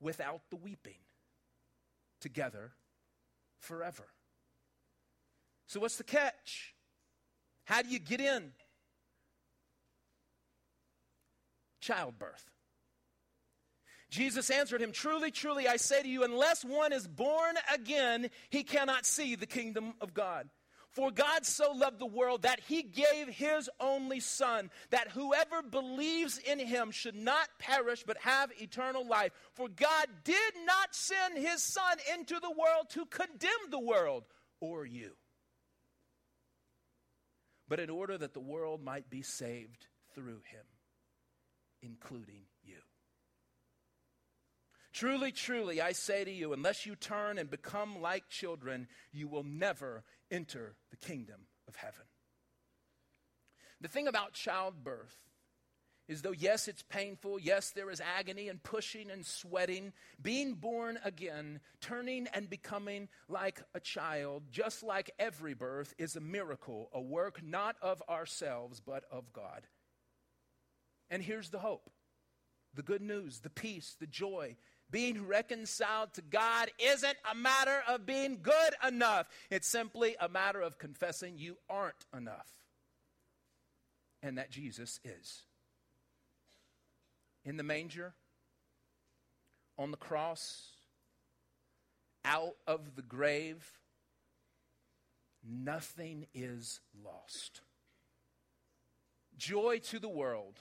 without 0.00 0.40
the 0.50 0.56
weeping 0.56 0.98
together 2.20 2.72
forever. 3.60 4.06
So, 5.66 5.80
what's 5.80 5.96
the 5.96 6.04
catch? 6.04 6.74
How 7.64 7.82
do 7.82 7.88
you 7.88 7.98
get 7.98 8.20
in? 8.20 8.52
Childbirth. 11.80 12.50
Jesus 14.10 14.50
answered 14.50 14.80
him, 14.80 14.92
Truly, 14.92 15.30
truly, 15.30 15.68
I 15.68 15.76
say 15.76 16.02
to 16.02 16.08
you, 16.08 16.24
unless 16.24 16.64
one 16.64 16.92
is 16.92 17.06
born 17.06 17.56
again, 17.72 18.30
he 18.48 18.62
cannot 18.62 19.04
see 19.04 19.34
the 19.34 19.46
kingdom 19.46 19.94
of 20.00 20.14
God. 20.14 20.48
For 20.92 21.10
God 21.10 21.44
so 21.44 21.72
loved 21.72 21.98
the 21.98 22.06
world 22.06 22.42
that 22.42 22.60
he 22.60 22.82
gave 22.82 23.28
his 23.28 23.68
only 23.78 24.20
Son, 24.20 24.70
that 24.90 25.10
whoever 25.10 25.62
believes 25.62 26.38
in 26.38 26.58
him 26.58 26.90
should 26.90 27.14
not 27.14 27.48
perish 27.58 28.04
but 28.06 28.16
have 28.18 28.50
eternal 28.60 29.06
life. 29.06 29.32
For 29.54 29.68
God 29.68 30.06
did 30.24 30.54
not 30.64 30.94
send 30.94 31.38
his 31.38 31.62
Son 31.62 31.98
into 32.14 32.40
the 32.40 32.50
world 32.50 32.88
to 32.90 33.04
condemn 33.06 33.70
the 33.70 33.78
world 33.78 34.24
or 34.60 34.86
you, 34.86 35.12
but 37.68 37.80
in 37.80 37.90
order 37.90 38.18
that 38.18 38.34
the 38.34 38.40
world 38.40 38.82
might 38.82 39.08
be 39.10 39.22
saved 39.22 39.86
through 40.14 40.40
him, 40.50 40.64
including 41.82 42.46
you. 42.64 42.78
Truly, 44.92 45.30
truly, 45.30 45.80
I 45.80 45.92
say 45.92 46.24
to 46.24 46.30
you, 46.30 46.52
unless 46.52 46.84
you 46.84 46.96
turn 46.96 47.38
and 47.38 47.48
become 47.48 48.00
like 48.00 48.28
children, 48.28 48.88
you 49.12 49.28
will 49.28 49.44
never 49.44 50.02
enter 50.30 50.76
the 50.90 50.96
kingdom 50.96 51.42
of 51.66 51.76
heaven. 51.76 52.04
The 53.80 53.88
thing 53.88 54.08
about 54.08 54.32
childbirth 54.32 55.16
is 56.08 56.22
though, 56.22 56.32
yes, 56.32 56.68
it's 56.68 56.82
painful, 56.82 57.38
yes, 57.38 57.70
there 57.70 57.90
is 57.90 58.00
agony 58.00 58.48
and 58.48 58.62
pushing 58.62 59.10
and 59.10 59.24
sweating, 59.24 59.92
being 60.20 60.54
born 60.54 60.98
again, 61.04 61.60
turning 61.80 62.26
and 62.32 62.48
becoming 62.48 63.08
like 63.28 63.62
a 63.74 63.80
child, 63.80 64.44
just 64.50 64.82
like 64.82 65.10
every 65.18 65.52
birth, 65.52 65.94
is 65.98 66.16
a 66.16 66.20
miracle, 66.20 66.88
a 66.94 67.00
work 67.00 67.42
not 67.44 67.76
of 67.82 68.02
ourselves, 68.08 68.80
but 68.80 69.04
of 69.12 69.32
God. 69.34 69.66
And 71.10 71.22
here's 71.22 71.50
the 71.50 71.58
hope 71.58 71.90
the 72.74 72.82
good 72.82 73.02
news, 73.02 73.40
the 73.40 73.50
peace, 73.50 73.96
the 73.98 74.06
joy 74.06 74.56
being 74.90 75.26
reconciled 75.26 76.14
to 76.14 76.22
God 76.22 76.70
isn't 76.78 77.16
a 77.30 77.34
matter 77.34 77.82
of 77.88 78.06
being 78.06 78.38
good 78.42 78.74
enough. 78.86 79.28
It's 79.50 79.68
simply 79.68 80.16
a 80.20 80.28
matter 80.28 80.60
of 80.60 80.78
confessing 80.78 81.38
you 81.38 81.58
aren't 81.68 82.06
enough 82.16 82.48
and 84.22 84.38
that 84.38 84.50
Jesus 84.50 85.00
is. 85.04 85.42
In 87.44 87.56
the 87.56 87.62
manger, 87.62 88.14
on 89.78 89.90
the 89.90 89.96
cross, 89.96 90.72
out 92.24 92.56
of 92.66 92.96
the 92.96 93.02
grave, 93.02 93.78
nothing 95.42 96.26
is 96.34 96.80
lost. 97.04 97.62
Joy 99.36 99.78
to 99.84 99.98
the 99.98 100.08
world. 100.08 100.60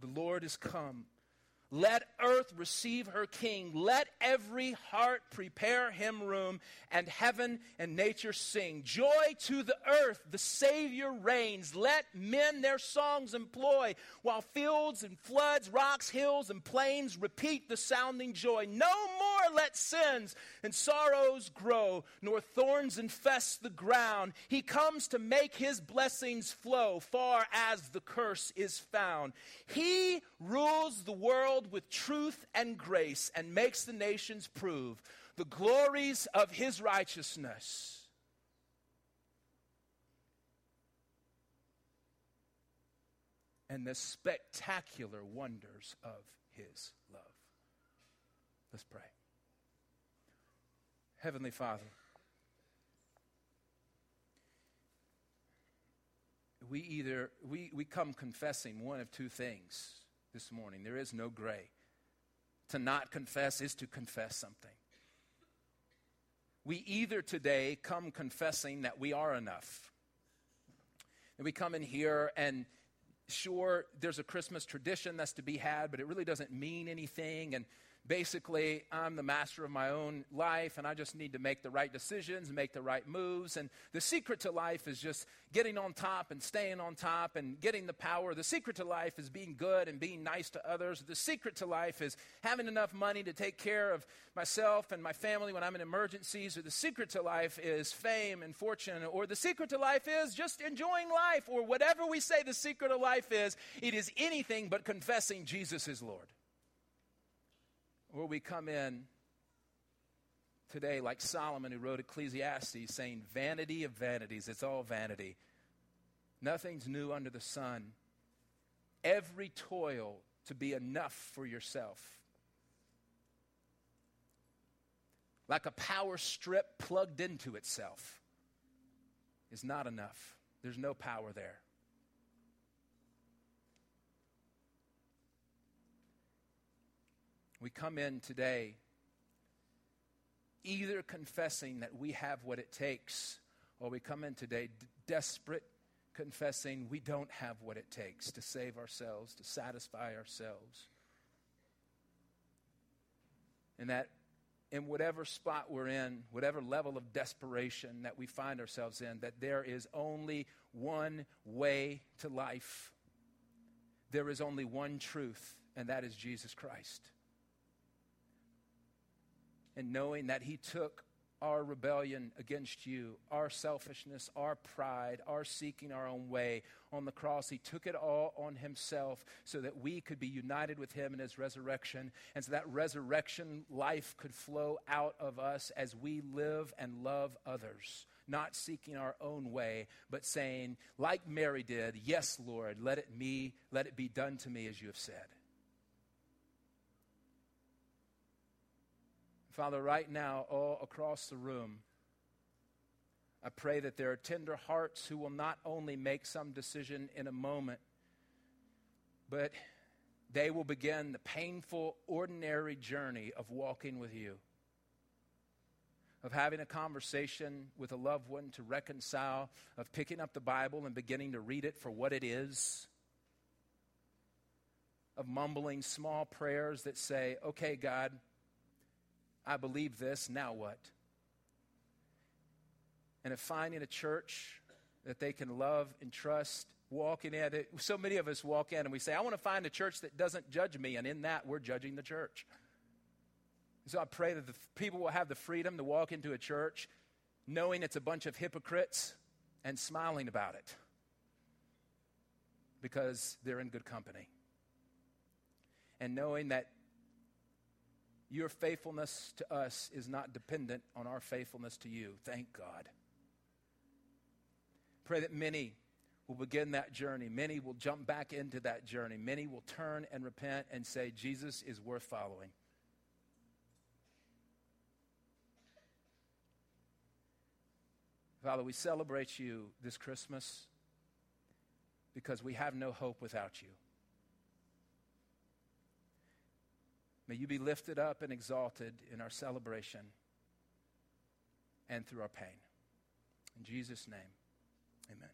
The 0.00 0.06
Lord 0.06 0.42
is 0.42 0.56
come 0.56 1.04
let 1.76 2.04
earth 2.22 2.52
receive 2.56 3.08
her 3.08 3.26
king. 3.26 3.72
Let 3.74 4.08
every 4.20 4.72
heart 4.90 5.22
prepare 5.30 5.90
him 5.90 6.22
room, 6.22 6.60
and 6.90 7.08
heaven 7.08 7.60
and 7.78 7.94
nature 7.94 8.32
sing. 8.32 8.82
Joy 8.84 9.34
to 9.40 9.62
the 9.62 9.76
earth, 9.86 10.22
the 10.30 10.38
Savior 10.38 11.12
reigns. 11.12 11.76
Let 11.76 12.06
men 12.14 12.62
their 12.62 12.78
songs 12.78 13.34
employ, 13.34 13.94
while 14.22 14.40
fields 14.40 15.02
and 15.02 15.18
floods, 15.18 15.68
rocks, 15.68 16.08
hills, 16.08 16.48
and 16.48 16.64
plains 16.64 17.18
repeat 17.18 17.68
the 17.68 17.76
sounding 17.76 18.32
joy. 18.32 18.66
No 18.70 18.86
more 19.18 19.35
let 19.54 19.76
sins 19.76 20.34
and 20.62 20.74
sorrows 20.74 21.50
grow, 21.50 22.04
nor 22.22 22.40
thorns 22.40 22.98
infest 22.98 23.62
the 23.62 23.70
ground. 23.70 24.32
He 24.48 24.62
comes 24.62 25.08
to 25.08 25.18
make 25.18 25.54
his 25.54 25.80
blessings 25.80 26.52
flow, 26.52 27.00
far 27.00 27.46
as 27.52 27.88
the 27.88 28.00
curse 28.00 28.52
is 28.56 28.78
found. 28.78 29.32
He 29.66 30.20
rules 30.40 31.02
the 31.02 31.12
world 31.12 31.70
with 31.72 31.88
truth 31.90 32.46
and 32.54 32.76
grace 32.76 33.30
and 33.34 33.54
makes 33.54 33.84
the 33.84 33.92
nations 33.92 34.48
prove 34.48 35.02
the 35.36 35.44
glories 35.44 36.26
of 36.34 36.50
his 36.50 36.80
righteousness. 36.80 38.08
And 43.68 43.86
the 43.86 43.94
spectacular 43.94 45.24
wonders 45.24 45.96
of 46.04 46.22
his 46.52 46.92
love. 47.12 47.22
Let's 48.72 48.84
pray. 48.84 49.00
Heavenly 51.26 51.50
Father, 51.50 51.90
we 56.70 56.78
either 56.78 57.32
we, 57.50 57.68
we 57.74 57.84
come 57.84 58.12
confessing 58.12 58.84
one 58.84 59.00
of 59.00 59.10
two 59.10 59.28
things 59.28 59.94
this 60.32 60.52
morning. 60.52 60.84
There 60.84 60.96
is 60.96 61.12
no 61.12 61.28
gray. 61.28 61.70
To 62.68 62.78
not 62.78 63.10
confess 63.10 63.60
is 63.60 63.74
to 63.74 63.88
confess 63.88 64.36
something. 64.36 64.70
We 66.64 66.84
either 66.86 67.22
today 67.22 67.76
come 67.82 68.12
confessing 68.12 68.82
that 68.82 69.00
we 69.00 69.12
are 69.12 69.34
enough. 69.34 69.90
And 71.38 71.44
we 71.44 71.50
come 71.50 71.74
in 71.74 71.82
here 71.82 72.30
and 72.36 72.66
sure, 73.26 73.86
there's 73.98 74.20
a 74.20 74.24
Christmas 74.24 74.64
tradition 74.64 75.16
that's 75.16 75.32
to 75.32 75.42
be 75.42 75.56
had, 75.56 75.90
but 75.90 75.98
it 75.98 76.06
really 76.06 76.24
doesn't 76.24 76.52
mean 76.52 76.86
anything. 76.86 77.56
And 77.56 77.64
basically 78.06 78.82
I'm 78.92 79.16
the 79.16 79.22
master 79.22 79.64
of 79.64 79.70
my 79.70 79.90
own 79.90 80.24
life 80.32 80.78
and 80.78 80.86
I 80.86 80.94
just 80.94 81.14
need 81.14 81.32
to 81.32 81.38
make 81.38 81.62
the 81.62 81.70
right 81.70 81.92
decisions, 81.92 82.50
make 82.50 82.72
the 82.72 82.82
right 82.82 83.06
moves. 83.06 83.56
And 83.56 83.70
the 83.92 84.00
secret 84.00 84.40
to 84.40 84.50
life 84.50 84.86
is 84.86 84.98
just 84.98 85.26
getting 85.52 85.78
on 85.78 85.92
top 85.92 86.30
and 86.30 86.42
staying 86.42 86.80
on 86.80 86.94
top 86.94 87.36
and 87.36 87.60
getting 87.60 87.86
the 87.86 87.92
power. 87.92 88.34
The 88.34 88.44
secret 88.44 88.76
to 88.76 88.84
life 88.84 89.18
is 89.18 89.28
being 89.28 89.54
good 89.58 89.88
and 89.88 89.98
being 89.98 90.22
nice 90.22 90.50
to 90.50 90.70
others. 90.70 91.02
The 91.06 91.14
secret 91.14 91.56
to 91.56 91.66
life 91.66 92.02
is 92.02 92.16
having 92.42 92.68
enough 92.68 92.92
money 92.92 93.22
to 93.22 93.32
take 93.32 93.58
care 93.58 93.92
of 93.92 94.06
myself 94.34 94.92
and 94.92 95.02
my 95.02 95.12
family 95.12 95.52
when 95.52 95.62
I'm 95.62 95.74
in 95.74 95.80
emergencies. 95.80 96.56
Or 96.56 96.62
the 96.62 96.70
secret 96.70 97.10
to 97.10 97.22
life 97.22 97.58
is 97.62 97.92
fame 97.92 98.42
and 98.42 98.54
fortune. 98.54 99.04
Or 99.04 99.26
the 99.26 99.36
secret 99.36 99.70
to 99.70 99.78
life 99.78 100.06
is 100.08 100.34
just 100.34 100.60
enjoying 100.60 101.08
life. 101.10 101.44
Or 101.48 101.64
whatever 101.64 102.06
we 102.06 102.20
say 102.20 102.42
the 102.42 102.54
secret 102.54 102.90
of 102.90 103.00
life 103.00 103.32
is, 103.32 103.56
it 103.80 103.94
is 103.94 104.10
anything 104.16 104.68
but 104.68 104.84
confessing 104.84 105.44
Jesus 105.44 105.88
is 105.88 106.02
Lord 106.02 106.26
where 108.16 108.26
we 108.26 108.40
come 108.40 108.68
in 108.68 109.02
today, 110.72 111.00
like 111.02 111.20
Solomon 111.20 111.70
who 111.70 111.78
wrote 111.78 112.00
Ecclesiastes, 112.00 112.94
saying, 112.94 113.22
Vanity 113.34 113.84
of 113.84 113.92
vanities, 113.92 114.48
it's 114.48 114.62
all 114.62 114.82
vanity. 114.82 115.36
Nothing's 116.40 116.88
new 116.88 117.12
under 117.12 117.28
the 117.28 117.42
sun. 117.42 117.92
Every 119.04 119.50
toil 119.50 120.16
to 120.46 120.54
be 120.54 120.72
enough 120.72 121.12
for 121.34 121.44
yourself. 121.44 122.00
Like 125.46 125.66
a 125.66 125.72
power 125.72 126.16
strip 126.16 126.78
plugged 126.78 127.20
into 127.20 127.54
itself 127.54 128.20
is 129.52 129.62
not 129.62 129.86
enough. 129.86 130.36
There's 130.62 130.78
no 130.78 130.94
power 130.94 131.32
there. 131.32 131.60
We 137.66 137.70
come 137.70 137.98
in 137.98 138.20
today 138.20 138.76
either 140.62 141.02
confessing 141.02 141.80
that 141.80 141.96
we 141.98 142.12
have 142.12 142.44
what 142.44 142.60
it 142.60 142.70
takes, 142.70 143.40
or 143.80 143.90
we 143.90 143.98
come 143.98 144.22
in 144.22 144.36
today 144.36 144.68
d- 144.78 144.86
desperate, 145.08 145.64
confessing 146.14 146.86
we 146.88 147.00
don't 147.00 147.28
have 147.32 147.56
what 147.62 147.76
it 147.76 147.90
takes 147.90 148.30
to 148.30 148.40
save 148.40 148.78
ourselves, 148.78 149.34
to 149.34 149.42
satisfy 149.42 150.14
ourselves. 150.14 150.86
And 153.80 153.90
that 153.90 154.10
in 154.70 154.86
whatever 154.86 155.24
spot 155.24 155.64
we're 155.68 155.88
in, 155.88 156.22
whatever 156.30 156.62
level 156.62 156.96
of 156.96 157.12
desperation 157.12 158.02
that 158.02 158.16
we 158.16 158.26
find 158.26 158.60
ourselves 158.60 159.00
in, 159.00 159.18
that 159.22 159.40
there 159.40 159.64
is 159.64 159.88
only 159.92 160.46
one 160.70 161.26
way 161.44 162.02
to 162.20 162.28
life. 162.28 162.92
There 164.12 164.28
is 164.28 164.40
only 164.40 164.64
one 164.64 165.00
truth, 165.00 165.56
and 165.76 165.88
that 165.88 166.04
is 166.04 166.14
Jesus 166.14 166.54
Christ 166.54 167.10
and 169.76 169.92
knowing 169.92 170.28
that 170.28 170.42
He 170.42 170.56
took 170.56 171.04
our 171.42 171.62
rebellion 171.62 172.32
against 172.38 172.86
you, 172.86 173.16
our 173.30 173.50
selfishness, 173.50 174.30
our 174.36 174.56
pride, 174.56 175.20
our 175.26 175.44
seeking 175.44 175.92
our 175.92 176.08
own 176.08 176.28
way 176.28 176.62
on 176.92 177.04
the 177.04 177.12
cross. 177.12 177.48
He 177.48 177.58
took 177.58 177.86
it 177.86 177.94
all 177.94 178.32
on 178.36 178.56
himself 178.56 179.24
so 179.44 179.60
that 179.60 179.78
we 179.78 180.00
could 180.00 180.18
be 180.18 180.26
united 180.26 180.78
with 180.78 180.92
him 180.92 181.12
in 181.12 181.20
his 181.20 181.38
resurrection, 181.38 182.10
and 182.34 182.44
so 182.44 182.52
that 182.52 182.68
resurrection 182.68 183.64
life 183.70 184.14
could 184.16 184.34
flow 184.34 184.78
out 184.88 185.14
of 185.20 185.38
us 185.38 185.70
as 185.76 185.94
we 185.94 186.22
live 186.32 186.72
and 186.78 187.04
love 187.04 187.36
others. 187.46 188.06
Not 188.28 188.56
seeking 188.56 188.96
our 188.96 189.14
own 189.20 189.52
way, 189.52 189.86
but 190.10 190.24
saying, 190.24 190.76
like 190.98 191.28
Mary 191.28 191.62
did, 191.62 191.96
Yes, 192.02 192.38
Lord, 192.44 192.78
let 192.80 192.98
it, 192.98 193.08
me, 193.16 193.52
let 193.70 193.86
it 193.86 193.94
be 193.94 194.08
done 194.08 194.36
to 194.38 194.50
me 194.50 194.66
as 194.66 194.80
you 194.80 194.88
have 194.88 194.96
said. 194.96 195.35
Father, 199.56 199.82
right 199.82 200.10
now, 200.10 200.44
all 200.50 200.78
across 200.82 201.28
the 201.28 201.36
room, 201.36 201.78
I 203.42 203.48
pray 203.48 203.80
that 203.80 203.96
there 203.96 204.10
are 204.10 204.16
tender 204.16 204.54
hearts 204.54 205.06
who 205.06 205.16
will 205.16 205.30
not 205.30 205.58
only 205.64 205.96
make 205.96 206.26
some 206.26 206.52
decision 206.52 207.08
in 207.16 207.26
a 207.26 207.32
moment, 207.32 207.80
but 209.30 209.52
they 210.30 210.50
will 210.50 210.64
begin 210.64 211.12
the 211.12 211.18
painful, 211.20 211.96
ordinary 212.06 212.76
journey 212.76 213.32
of 213.34 213.50
walking 213.50 213.98
with 213.98 214.14
you, 214.14 214.34
of 216.22 216.34
having 216.34 216.60
a 216.60 216.66
conversation 216.66 217.68
with 217.78 217.92
a 217.92 217.96
loved 217.96 218.28
one 218.28 218.50
to 218.56 218.62
reconcile, 218.62 219.48
of 219.78 219.90
picking 219.90 220.20
up 220.20 220.34
the 220.34 220.40
Bible 220.40 220.84
and 220.84 220.94
beginning 220.94 221.32
to 221.32 221.40
read 221.40 221.64
it 221.64 221.78
for 221.78 221.90
what 221.90 222.12
it 222.12 222.22
is, 222.22 222.88
of 225.16 225.26
mumbling 225.26 225.80
small 225.80 226.26
prayers 226.26 226.82
that 226.82 226.98
say, 226.98 227.36
Okay, 227.42 227.74
God, 227.74 228.12
I 229.46 229.56
believe 229.56 229.98
this, 229.98 230.28
now 230.28 230.52
what? 230.52 230.78
And 233.24 233.32
of 233.32 233.40
finding 233.40 233.82
a 233.82 233.86
church 233.86 234.62
that 235.04 235.20
they 235.20 235.32
can 235.32 235.58
love 235.58 235.94
and 236.00 236.12
trust, 236.12 236.66
walking 236.90 237.34
in 237.34 237.54
it. 237.54 237.68
So 237.78 237.96
many 237.96 238.16
of 238.16 238.28
us 238.28 238.42
walk 238.44 238.72
in 238.72 238.80
and 238.80 238.92
we 238.92 238.98
say, 238.98 239.14
I 239.14 239.20
want 239.20 239.34
to 239.34 239.40
find 239.40 239.66
a 239.66 239.70
church 239.70 240.00
that 240.00 240.16
doesn't 240.16 240.50
judge 240.50 240.78
me. 240.78 240.96
And 240.96 241.06
in 241.06 241.22
that, 241.22 241.46
we're 241.46 241.58
judging 241.58 241.94
the 241.96 242.02
church. 242.02 242.46
So 243.86 244.00
I 244.00 244.04
pray 244.04 244.34
that 244.34 244.46
the 244.46 244.54
people 244.74 244.98
will 245.00 245.08
have 245.08 245.28
the 245.28 245.34
freedom 245.36 245.76
to 245.76 245.84
walk 245.84 246.10
into 246.10 246.32
a 246.32 246.38
church 246.38 246.88
knowing 247.46 247.84
it's 247.84 247.94
a 247.96 248.00
bunch 248.00 248.26
of 248.26 248.36
hypocrites 248.36 249.14
and 249.64 249.78
smiling 249.78 250.26
about 250.26 250.56
it 250.56 250.74
because 252.82 253.36
they're 253.44 253.60
in 253.60 253.68
good 253.68 253.84
company. 253.84 254.28
And 256.00 256.14
knowing 256.14 256.48
that 256.48 256.66
your 258.30 258.48
faithfulness 258.48 259.32
to 259.36 259.54
us 259.54 259.90
is 259.94 260.08
not 260.08 260.32
dependent 260.32 260.82
on 260.96 261.06
our 261.06 261.20
faithfulness 261.20 261.76
to 261.78 261.88
you. 261.88 262.12
Thank 262.24 262.52
God. 262.52 262.88
Pray 265.04 265.20
that 265.20 265.32
many 265.32 265.74
will 266.26 266.34
begin 266.34 266.72
that 266.72 266.92
journey. 266.92 267.28
Many 267.28 267.60
will 267.60 267.74
jump 267.74 268.06
back 268.06 268.32
into 268.32 268.58
that 268.60 268.84
journey. 268.84 269.16
Many 269.16 269.46
will 269.46 269.62
turn 269.66 270.06
and 270.12 270.24
repent 270.24 270.66
and 270.72 270.84
say, 270.84 271.12
Jesus 271.14 271.62
is 271.62 271.80
worth 271.80 272.02
following. 272.02 272.50
Father, 278.42 278.62
we 278.62 278.72
celebrate 278.72 279.38
you 279.38 279.70
this 279.82 279.96
Christmas 279.96 280.66
because 282.14 282.42
we 282.42 282.54
have 282.54 282.74
no 282.74 282.92
hope 282.92 283.20
without 283.20 283.60
you. 283.62 283.68
May 287.28 287.34
you 287.34 287.46
be 287.46 287.58
lifted 287.58 287.98
up 287.98 288.22
and 288.22 288.32
exalted 288.32 288.94
in 289.12 289.20
our 289.20 289.30
celebration 289.30 290.00
and 291.88 292.06
through 292.06 292.22
our 292.22 292.28
pain. 292.28 292.60
In 293.58 293.64
Jesus' 293.64 294.06
name, 294.08 294.34
amen. 295.10 295.30